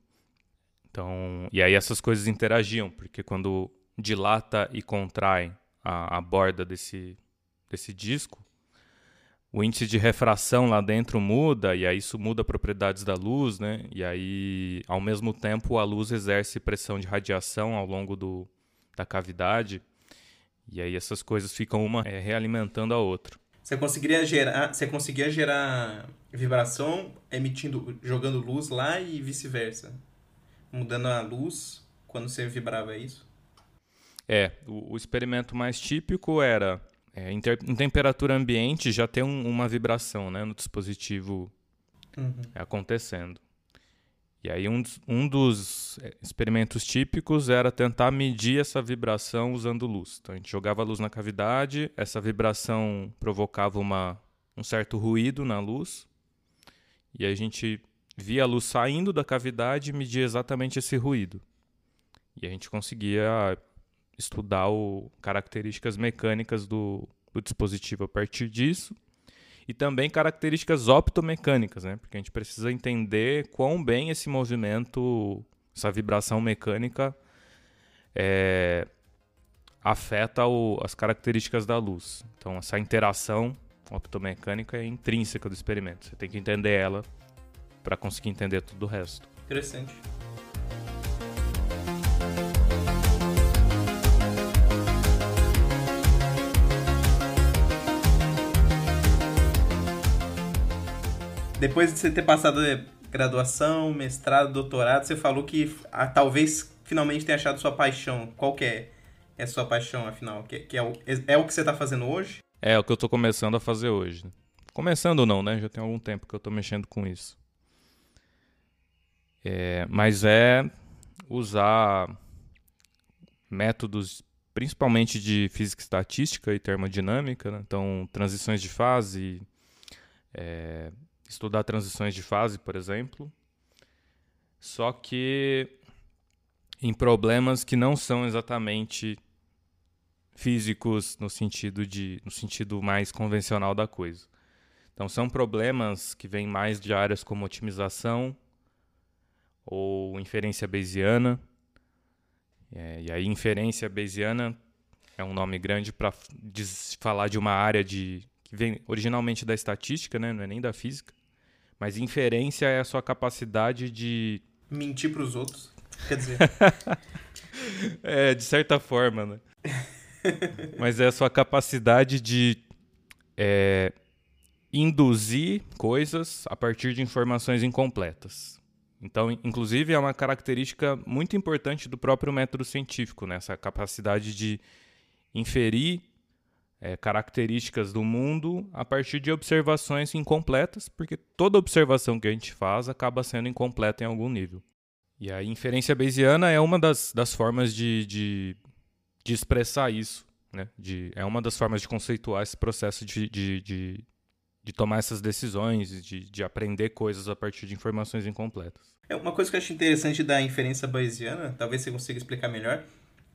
Então, 0.89 1.47
e 1.51 1.63
aí 1.63 1.73
essas 1.73 2.01
coisas 2.01 2.27
interagiam, 2.27 2.89
porque 2.89 3.23
quando 3.23 3.71
dilata 3.97 4.69
e 4.73 4.81
contrai 4.81 5.55
a, 5.83 6.17
a 6.17 6.21
borda 6.21 6.65
desse, 6.65 7.17
desse 7.69 7.93
disco, 7.93 8.43
o 9.51 9.63
índice 9.63 9.87
de 9.87 9.97
refração 9.97 10.67
lá 10.67 10.79
dentro 10.79 11.19
muda, 11.19 11.75
e 11.75 11.85
aí 11.85 11.97
isso 11.97 12.19
muda 12.19 12.43
propriedades 12.43 13.03
da 13.03 13.15
luz, 13.15 13.59
né? 13.59 13.83
E 13.91 14.03
aí, 14.03 14.83
ao 14.87 15.01
mesmo 15.01 15.33
tempo, 15.33 15.77
a 15.77 15.83
luz 15.83 16.11
exerce 16.11 16.59
pressão 16.59 16.99
de 16.99 17.07
radiação 17.07 17.73
ao 17.73 17.85
longo 17.85 18.15
do, 18.15 18.47
da 18.95 19.05
cavidade, 19.05 19.81
e 20.71 20.81
aí 20.81 20.95
essas 20.95 21.23
coisas 21.23 21.51
ficam 21.51 21.83
uma 21.83 22.01
é, 22.01 22.19
realimentando 22.19 22.93
a 22.93 22.97
outra. 22.97 23.39
Você 23.63 23.75
conseguiria 23.75 24.25
gerar, 24.25 24.73
você 24.73 24.85
conseguia 24.85 25.29
gerar 25.31 26.07
vibração 26.31 27.11
emitindo, 27.31 27.97
jogando 28.03 28.39
luz 28.39 28.69
lá 28.69 28.99
e 28.99 29.21
vice-versa, 29.21 29.93
mudando 30.71 31.07
a 31.07 31.21
luz 31.21 31.83
quando 32.07 32.29
você 32.29 32.47
vibrava 32.47 32.95
é 32.95 32.99
isso? 32.99 33.27
É, 34.27 34.51
o, 34.67 34.93
o 34.93 34.97
experimento 34.97 35.55
mais 35.55 35.79
típico 35.79 36.39
era 36.39 36.79
é, 37.13 37.31
em, 37.31 37.41
ter, 37.41 37.59
em, 37.67 37.75
temperatura 37.75 38.35
ambiente 38.35 38.91
já 38.91 39.07
ter 39.07 39.23
um, 39.23 39.47
uma 39.47 39.67
vibração, 39.67 40.29
né, 40.29 40.43
no 40.43 40.53
dispositivo 40.53 41.51
uhum. 42.17 42.41
acontecendo. 42.55 43.39
E 44.43 44.49
aí 44.49 44.69
um, 44.69 44.81
um 45.07 45.27
dos 45.27 45.99
é, 45.99 46.13
experimentos 46.21 46.85
típicos 46.85 47.49
era 47.49 47.71
tentar 47.71 48.09
medir 48.09 48.59
essa 48.59 48.81
vibração 48.81 49.53
usando 49.53 49.85
luz. 49.85 50.19
Então 50.21 50.33
a 50.33 50.37
gente 50.37 50.49
jogava 50.49 50.81
a 50.81 50.85
luz 50.85 50.99
na 50.99 51.09
cavidade, 51.09 51.91
essa 51.97 52.21
vibração 52.21 53.13
provocava 53.19 53.79
uma, 53.79 54.21
um 54.55 54.63
certo 54.63 54.97
ruído 54.97 55.43
na 55.43 55.59
luz, 55.59 56.07
e 57.17 57.25
a 57.25 57.35
gente 57.35 57.81
via 58.15 58.43
a 58.43 58.45
luz 58.45 58.65
saindo 58.65 59.11
da 59.11 59.23
cavidade 59.23 59.89
e 59.89 59.93
media 59.93 60.23
exatamente 60.23 60.79
esse 60.79 60.95
ruído. 60.95 61.41
E 62.41 62.45
a 62.45 62.49
gente 62.49 62.69
conseguia 62.69 63.57
estudar 64.19 64.69
o, 64.69 65.09
características 65.21 65.97
mecânicas 65.97 66.67
do, 66.67 67.07
do 67.33 67.41
dispositivo 67.41 68.03
a 68.03 68.07
partir 68.07 68.49
disso 68.49 68.93
e 69.67 69.73
também 69.73 70.09
características 70.09 70.87
optomecânicas, 70.87 71.85
né? 71.85 71.95
Porque 71.95 72.17
a 72.17 72.19
gente 72.19 72.31
precisa 72.31 72.71
entender 72.71 73.47
quão 73.47 73.83
bem 73.83 74.09
esse 74.09 74.27
movimento, 74.27 75.43
essa 75.75 75.91
vibração 75.91 76.41
mecânica 76.41 77.15
é, 78.13 78.87
afeta 79.81 80.45
o, 80.45 80.79
as 80.83 80.93
características 80.93 81.65
da 81.65 81.77
luz. 81.77 82.25
Então, 82.37 82.57
essa 82.57 82.77
interação 82.77 83.55
optomecânica 83.91 84.77
é 84.77 84.85
intrínseca 84.85 85.47
do 85.47 85.53
experimento. 85.53 86.07
Você 86.07 86.15
tem 86.15 86.29
que 86.29 86.37
entender 86.37 86.73
ela 86.73 87.03
para 87.83 87.95
conseguir 87.95 88.29
entender 88.29 88.61
tudo 88.61 88.83
o 88.83 88.87
resto. 88.87 89.27
Interessante. 89.45 89.93
Depois 101.59 101.93
de 101.93 101.99
você 101.99 102.09
ter 102.09 102.21
passado 102.21 102.61
graduação, 103.11 103.93
mestrado, 103.93 104.53
doutorado, 104.53 105.03
você 105.03 105.15
falou 105.15 105.43
que 105.43 105.75
ah, 105.91 106.07
talvez 106.07 106.73
finalmente 106.85 107.25
tenha 107.25 107.35
achado 107.35 107.59
sua 107.59 107.71
paixão. 107.71 108.31
Qual 108.37 108.55
que 108.55 108.63
é, 108.63 108.91
é 109.37 109.45
sua 109.45 109.65
paixão, 109.65 110.07
afinal? 110.07 110.43
Que, 110.43 110.59
que 110.59 110.77
é, 110.77 110.81
o, 110.81 110.93
é, 111.05 111.33
é 111.33 111.37
o 111.37 111.45
que 111.45 111.53
você 111.53 111.61
está 111.61 111.73
fazendo 111.73 112.05
hoje? 112.05 112.39
É, 112.61 112.73
é 112.73 112.79
o 112.79 112.83
que 112.83 112.91
eu 112.91 112.95
estou 112.95 113.09
começando 113.09 113.55
a 113.55 113.59
fazer 113.59 113.89
hoje. 113.89 114.25
Começando 114.73 115.25
não, 115.25 115.43
né? 115.43 115.59
Já 115.59 115.67
tem 115.67 115.83
algum 115.83 115.99
tempo 115.99 116.25
que 116.25 116.33
eu 116.33 116.37
estou 116.37 116.53
mexendo 116.53 116.87
com 116.87 117.05
isso. 117.05 117.37
É, 119.43 119.85
mas 119.89 120.23
é 120.23 120.69
usar 121.29 122.09
métodos 123.49 124.23
principalmente 124.53 125.19
de 125.19 125.49
física 125.49 125.81
estatística 125.81 126.53
e 126.53 126.59
termodinâmica, 126.59 127.51
né? 127.51 127.61
então 127.65 128.07
transições 128.11 128.61
de 128.61 128.67
fase, 128.67 129.41
é, 130.33 130.91
estudar 131.29 131.63
transições 131.63 132.15
de 132.15 132.23
fase, 132.23 132.57
por 132.57 132.75
exemplo, 132.75 133.31
só 134.59 134.91
que 134.91 135.69
em 136.81 136.93
problemas 136.93 137.63
que 137.63 137.75
não 137.75 137.95
são 137.95 138.25
exatamente 138.25 139.17
físicos 140.33 141.17
no 141.19 141.29
sentido 141.29 141.85
de 141.85 142.19
no 142.25 142.31
sentido 142.31 142.81
mais 142.81 143.11
convencional 143.11 143.75
da 143.75 143.87
coisa. 143.87 144.27
Então 144.93 145.07
são 145.07 145.29
problemas 145.29 146.13
que 146.13 146.27
vêm 146.27 146.47
mais 146.47 146.79
de 146.79 146.93
áreas 146.93 147.23
como 147.23 147.45
otimização 147.45 148.35
ou 149.65 150.19
inferência 150.19 150.67
bayesiana. 150.67 151.39
É, 152.71 153.01
e 153.01 153.11
aí 153.11 153.25
inferência 153.25 153.87
bayesiana 153.87 154.57
é 155.17 155.23
um 155.23 155.33
nome 155.33 155.59
grande 155.59 155.93
para 155.93 156.11
falar 156.99 157.27
de 157.27 157.37
uma 157.37 157.51
área 157.51 157.83
de 157.83 158.27
que 158.43 158.55
vem 158.55 158.81
originalmente 158.87 159.45
da 159.45 159.53
estatística, 159.53 160.17
né? 160.17 160.33
não 160.33 160.43
é 160.43 160.47
nem 160.47 160.59
da 160.59 160.73
física. 160.73 161.13
Mas 161.79 161.97
inferência 161.97 162.65
é 162.65 162.79
a 162.79 162.83
sua 162.83 163.01
capacidade 163.01 163.89
de. 163.89 164.41
Mentir 164.69 165.11
para 165.11 165.23
os 165.23 165.35
outros. 165.35 165.71
Quer 166.07 166.17
dizer. 166.17 166.37
é, 168.03 168.33
de 168.35 168.43
certa 168.43 168.79
forma, 168.79 169.25
né? 169.25 169.39
Mas 170.77 170.99
é 170.99 171.07
a 171.07 171.11
sua 171.11 171.29
capacidade 171.29 172.19
de 172.19 172.57
é, 173.37 173.93
induzir 174.71 175.63
coisas 175.77 176.45
a 176.47 176.55
partir 176.55 176.93
de 176.93 177.01
informações 177.01 177.63
incompletas. 177.63 178.59
Então, 179.01 179.31
inclusive, 179.31 179.93
é 179.93 179.99
uma 179.99 180.13
característica 180.13 180.97
muito 181.05 181.35
importante 181.35 181.87
do 181.87 181.97
próprio 181.97 182.33
método 182.33 182.65
científico, 182.65 183.25
né? 183.25 183.35
essa 183.35 183.55
capacidade 183.55 184.35
de 184.35 184.59
inferir 185.33 186.01
é, 186.81 186.95
características 186.95 187.91
do 187.91 188.03
mundo 188.03 188.69
a 188.71 188.85
partir 188.85 189.19
de 189.19 189.31
observações 189.31 190.15
incompletas, 190.15 190.87
porque 190.87 191.17
toda 191.17 191.57
observação 191.57 192.19
que 192.19 192.27
a 192.27 192.31
gente 192.31 192.53
faz 192.53 192.87
acaba 192.87 193.23
sendo 193.23 193.49
incompleta 193.49 194.03
em 194.03 194.07
algum 194.07 194.29
nível. 194.29 194.63
E 195.19 195.31
a 195.31 195.43
inferência 195.43 195.93
bayesiana 195.93 196.49
é 196.49 196.59
uma 196.59 196.79
das, 196.79 197.11
das 197.13 197.33
formas 197.33 197.75
de, 197.75 198.05
de, 198.05 198.55
de 199.23 199.33
expressar 199.33 199.91
isso. 199.91 200.25
Né? 200.51 200.69
De, 200.77 201.11
é 201.15 201.25
uma 201.25 201.41
das 201.41 201.57
formas 201.57 201.81
de 201.81 201.87
conceituar 201.87 202.41
esse 202.41 202.55
processo 202.55 203.05
de, 203.05 203.29
de, 203.29 203.61
de, 203.61 204.05
de 204.63 204.73
tomar 204.73 204.99
essas 204.99 205.19
decisões, 205.19 206.03
de, 206.03 206.21
de 206.21 206.43
aprender 206.43 206.89
coisas 206.89 207.27
a 207.27 207.35
partir 207.35 207.67
de 207.67 207.73
informações 207.73 208.25
incompletas. 208.25 208.95
É 209.09 209.15
uma 209.15 209.33
coisa 209.33 209.51
que 209.51 209.57
eu 209.57 209.59
acho 209.59 209.73
interessante 209.73 210.23
da 210.23 210.41
inferência 210.41 210.87
bayesiana, 210.87 211.53
talvez 211.57 211.81
você 211.81 211.91
consiga 211.91 212.17
explicar 212.17 212.47
melhor, 212.47 212.83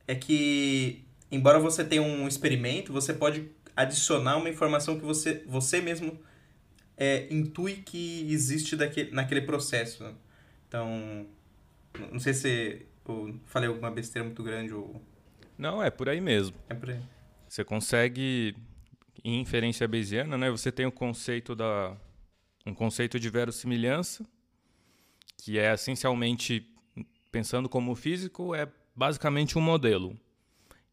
é 0.07 0.15
que 0.15 1.05
embora 1.31 1.59
você 1.59 1.85
tenha 1.85 2.03
um 2.03 2.27
experimento, 2.29 2.93
você 2.93 3.13
pode 3.13 3.49
adicionar 3.77 4.37
uma 4.37 4.49
informação 4.49 4.99
que 4.99 5.05
você, 5.05 5.43
você 5.47 5.81
mesmo 5.81 6.19
é, 6.97 7.27
intui 7.33 7.77
que 7.77 8.31
existe 8.31 8.77
daquele, 8.77 9.11
naquele 9.11 9.41
processo. 9.43 10.05
Né? 10.05 10.15
Então, 10.69 11.27
não 12.13 12.21
sei 12.21 12.35
se 12.35 12.87
eu 13.07 13.35
falei 13.47 13.69
alguma 13.69 13.91
besteira 13.91 14.25
muito 14.25 14.43
grande 14.43 14.73
ou... 14.73 15.01
Não, 15.57 15.83
é 15.83 15.91
por 15.91 16.09
aí 16.09 16.21
mesmo. 16.21 16.57
É 16.69 16.75
por 16.75 16.91
aí. 16.91 17.01
Você 17.49 17.65
consegue, 17.65 18.57
em 19.25 19.41
inferência 19.41 19.87
bayesiana, 19.87 20.37
né, 20.37 20.51
você 20.51 20.73
tem 20.73 20.87
o 20.87 20.93
conceito 20.93 21.55
da 21.55 21.97
um 22.67 22.75
conceito 22.75 23.21
de 23.21 23.29
verossimilhança, 23.29 24.25
que 25.37 25.59
é 25.59 25.73
essencialmente, 25.75 26.67
pensando 27.31 27.69
como 27.69 27.95
físico, 27.95 28.55
é 28.55 28.67
basicamente 28.97 29.59
um 29.59 29.61
modelo. 29.61 30.19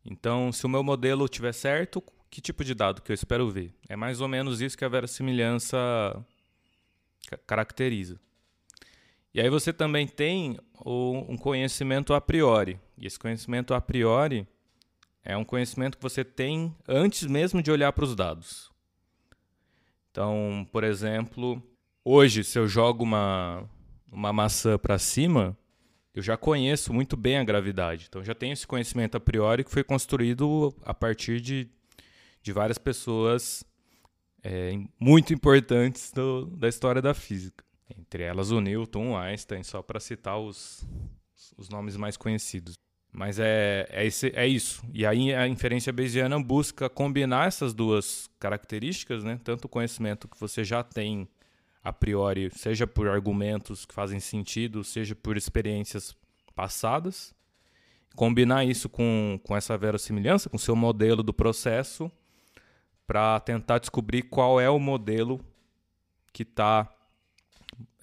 Então, 0.06 0.52
se 0.52 0.66
o 0.66 0.70
meu 0.70 0.84
modelo 0.84 1.28
tiver 1.28 1.54
certo, 1.54 2.04
que 2.30 2.42
tipo 2.42 2.64
de 2.64 2.74
dado 2.74 3.02
que 3.02 3.12
eu 3.12 3.14
espero 3.14 3.50
ver? 3.50 3.74
É 3.88 3.96
mais 3.96 4.22
ou 4.22 4.28
menos 4.28 4.62
isso 4.62 4.78
que 4.78 4.86
a 4.86 4.90
verossimilhança 4.90 5.78
caracteriza. 7.46 8.20
E 9.34 9.40
aí 9.40 9.50
você 9.50 9.72
também 9.72 10.08
tem 10.08 10.58
um 10.86 11.38
conhecimento 11.38 12.14
a 12.14 12.20
priori. 12.20 12.80
E 12.98 13.06
esse 13.06 13.18
conhecimento 13.18 13.74
a 13.74 13.80
priori 13.80 14.48
é 15.24 15.38
um 15.38 15.46
conhecimento 15.46 15.98
que 15.98 16.04
você 16.04 16.24
tem 16.24 16.76
antes 16.88 17.28
mesmo 17.28 17.62
de 17.62 17.72
olhar 17.72 17.94
para 17.94 18.04
os 18.04 18.16
dados. 18.16 18.72
Então, 20.10 20.68
por 20.72 20.84
exemplo, 20.84 21.62
hoje, 22.04 22.44
se 22.44 22.60
eu 22.60 22.68
jogo 22.68 23.04
uma, 23.04 23.64
uma 24.12 24.34
maçã 24.34 24.78
para 24.78 25.00
cima, 25.00 25.58
eu 26.14 26.22
já 26.22 26.36
conheço 26.36 26.94
muito 26.94 27.16
bem 27.16 27.38
a 27.38 27.44
gravidade. 27.44 28.06
Então 28.10 28.24
já 28.24 28.36
tenho 28.36 28.54
esse 28.54 28.68
conhecimento 28.68 29.16
a 29.16 29.20
priori 29.20 29.64
que 29.64 29.72
foi 29.72 29.84
construído 29.84 30.76
a 30.84 30.94
partir 30.94 31.40
de, 31.40 31.70
de 32.42 32.52
várias 32.52 32.78
pessoas 32.78 33.64
é, 34.44 34.74
muito 35.00 35.34
importantes 35.34 36.12
do, 36.12 36.46
da 36.48 36.68
história 36.68 37.02
da 37.02 37.14
física. 37.14 37.64
Entre 37.98 38.24
elas 38.24 38.52
o 38.52 38.60
Newton, 38.60 39.12
o 39.12 39.18
Einstein, 39.18 39.64
só 39.64 39.82
para 39.82 40.00
citar 40.00 40.40
os, 40.40 40.86
os 41.58 41.70
nomes 41.70 41.96
mais 41.96 42.18
conhecidos. 42.18 42.76
Mas 43.12 43.40
é, 43.40 43.88
é, 43.90 44.06
esse, 44.06 44.32
é 44.36 44.48
isso. 44.48 44.84
E 44.94 45.06
aí 45.06 45.34
a 45.34 45.48
inferência 45.48 45.92
bayesiana 45.92 46.42
busca 46.42 46.90
combinar 46.90 47.48
essas 47.48 47.74
duas 47.74 48.30
características, 48.40 49.24
né? 49.24 49.40
tanto 49.44 49.66
o 49.66 49.70
conhecimento 49.70 50.28
que 50.28 50.40
você 50.40 50.64
já 50.64 50.82
tem 50.82 51.28
a 51.84 51.92
priori, 51.92 52.50
seja 52.52 52.86
por 52.86 53.08
argumentos 53.08 53.86
que 53.86 53.94
fazem 53.94 54.20
sentido, 54.20 54.84
seja 54.84 55.16
por 55.16 55.36
experiências 55.36 56.16
passadas, 56.56 57.34
combinar 58.16 58.66
isso 58.66 58.88
com, 58.88 59.40
com 59.44 59.56
essa 59.56 59.78
verossimilhança, 59.78 60.50
com 60.50 60.58
seu 60.58 60.76
modelo 60.76 61.24
do 61.24 61.34
processo, 61.34 62.12
para 63.08 63.40
tentar 63.40 63.80
descobrir 63.80 64.24
qual 64.24 64.60
é 64.60 64.70
o 64.70 64.80
modelo 64.80 65.40
que 66.32 66.44
está 66.44 66.90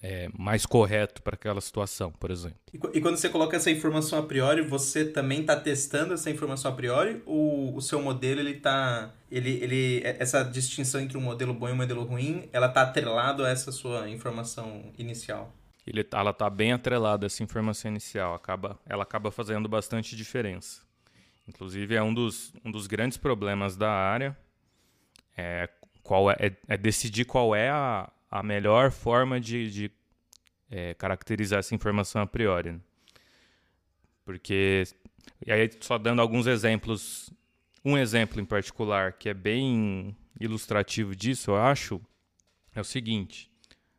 é, 0.01 0.29
mais 0.37 0.65
correto 0.65 1.21
para 1.21 1.35
aquela 1.35 1.59
situação, 1.59 2.11
por 2.11 2.31
exemplo. 2.31 2.57
E, 2.73 3.01
quando 3.01 3.17
você 3.17 3.29
coloca 3.29 3.57
essa 3.57 3.69
informação 3.69 4.19
a 4.19 4.23
priori, 4.23 4.61
você 4.61 5.05
também 5.05 5.41
está 5.41 5.55
testando 5.55 6.13
essa 6.13 6.29
informação 6.29 6.71
a 6.71 6.75
priori 6.75 7.21
ou 7.25 7.75
o 7.75 7.81
seu 7.81 8.01
modelo 8.01 8.39
ele 8.39 8.51
está 8.51 9.13
ele, 9.31 9.51
ele 9.61 10.01
é, 10.03 10.17
essa 10.19 10.43
distinção 10.43 11.01
entre 11.01 11.17
um 11.17 11.21
modelo 11.21 11.53
bom 11.53 11.69
e 11.69 11.71
um 11.71 11.75
modelo 11.75 12.03
ruim, 12.03 12.49
ela 12.51 12.67
está 12.67 12.83
atrelado 12.83 13.43
a 13.43 13.49
essa 13.49 13.71
sua 13.71 14.09
informação 14.09 14.91
inicial? 14.97 15.53
Ele, 15.85 16.05
ela 16.11 16.31
está 16.31 16.49
bem 16.49 16.71
atrelada 16.71 17.25
a 17.25 17.27
essa 17.27 17.43
informação 17.43 17.89
inicial, 17.89 18.33
acaba, 18.33 18.79
ela 18.85 19.03
acaba 19.03 19.31
fazendo 19.31 19.67
bastante 19.67 20.15
diferença. 20.15 20.81
Inclusive 21.47 21.95
é 21.95 22.03
um 22.03 22.13
dos, 22.13 22.53
um 22.63 22.71
dos 22.71 22.85
grandes 22.85 23.17
problemas 23.17 23.75
da 23.75 23.89
área 23.89 24.37
é, 25.39 25.69
qual 26.03 26.29
é, 26.29 26.35
é, 26.39 26.55
é 26.67 26.77
decidir 26.77 27.25
qual 27.25 27.55
é 27.55 27.69
a, 27.69 28.09
a 28.29 28.43
melhor 28.43 28.91
forma 28.91 29.39
de, 29.39 29.71
de 29.71 29.91
é, 30.69 30.93
caracterizar 30.93 31.59
essa 31.59 31.73
informação 31.73 32.21
a 32.21 32.27
priori. 32.27 32.73
Né? 32.73 32.79
Porque, 34.23 34.83
e 35.45 35.51
aí 35.51 35.69
só 35.79 35.97
dando 35.97 36.21
alguns 36.21 36.45
exemplos, 36.47 37.31
um 37.83 37.97
exemplo 37.97 38.39
em 38.39 38.45
particular 38.45 39.13
que 39.13 39.29
é 39.29 39.33
bem 39.33 40.15
ilustrativo 40.39 41.15
disso, 41.15 41.51
eu 41.51 41.57
acho, 41.57 42.01
é 42.75 42.79
o 42.79 42.83
seguinte: 42.83 43.49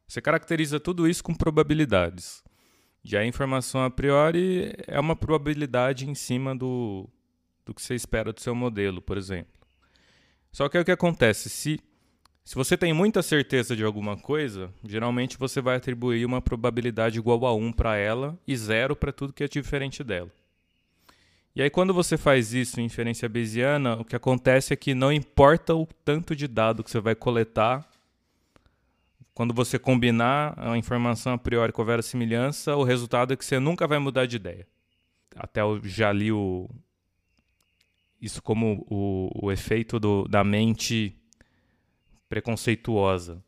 você 0.06 0.20
caracteriza 0.20 0.78
tudo 0.78 1.08
isso 1.08 1.22
com 1.22 1.34
probabilidades. 1.34 2.42
E 3.02 3.16
a 3.16 3.24
informação 3.24 3.82
a 3.82 3.90
priori 3.90 4.74
é 4.86 5.00
uma 5.00 5.16
probabilidade 5.16 6.08
em 6.08 6.14
cima 6.14 6.54
do, 6.54 7.08
do 7.64 7.72
que 7.72 7.80
você 7.80 7.94
espera 7.94 8.32
do 8.32 8.40
seu 8.40 8.54
modelo, 8.54 9.00
por 9.00 9.16
exemplo. 9.16 9.58
Só 10.52 10.68
que 10.68 10.76
é 10.76 10.80
o 10.80 10.84
que 10.84 10.90
acontece, 10.90 11.48
se 11.48 11.80
se 12.50 12.56
você 12.56 12.76
tem 12.76 12.92
muita 12.92 13.22
certeza 13.22 13.76
de 13.76 13.84
alguma 13.84 14.16
coisa, 14.16 14.74
geralmente 14.82 15.38
você 15.38 15.60
vai 15.60 15.76
atribuir 15.76 16.26
uma 16.26 16.42
probabilidade 16.42 17.16
igual 17.16 17.46
a 17.46 17.54
1 17.54 17.70
para 17.70 17.96
ela 17.96 18.36
e 18.44 18.56
0 18.56 18.96
para 18.96 19.12
tudo 19.12 19.32
que 19.32 19.44
é 19.44 19.46
diferente 19.46 20.02
dela. 20.02 20.28
E 21.54 21.62
aí, 21.62 21.70
quando 21.70 21.94
você 21.94 22.18
faz 22.18 22.52
isso 22.52 22.80
em 22.80 22.84
inferência 22.86 23.28
bayesiana, 23.28 23.94
o 23.94 24.04
que 24.04 24.16
acontece 24.16 24.72
é 24.72 24.76
que 24.76 24.96
não 24.96 25.12
importa 25.12 25.76
o 25.76 25.86
tanto 26.04 26.34
de 26.34 26.48
dado 26.48 26.82
que 26.82 26.90
você 26.90 26.98
vai 26.98 27.14
coletar, 27.14 27.88
quando 29.32 29.54
você 29.54 29.78
combinar 29.78 30.52
a 30.56 30.76
informação 30.76 31.34
a 31.34 31.38
priori 31.38 31.72
com 31.72 31.82
a 31.82 31.84
verossimilhança, 31.84 32.74
o 32.74 32.82
resultado 32.82 33.32
é 33.32 33.36
que 33.36 33.44
você 33.44 33.60
nunca 33.60 33.86
vai 33.86 34.00
mudar 34.00 34.26
de 34.26 34.34
ideia. 34.34 34.66
Até 35.36 35.60
eu 35.60 35.80
já 35.84 36.10
li 36.10 36.32
o, 36.32 36.68
isso 38.20 38.42
como 38.42 38.84
o, 38.90 39.46
o 39.46 39.52
efeito 39.52 40.00
do, 40.00 40.24
da 40.26 40.42
mente 40.42 41.16
preconceituosa. 42.30 43.44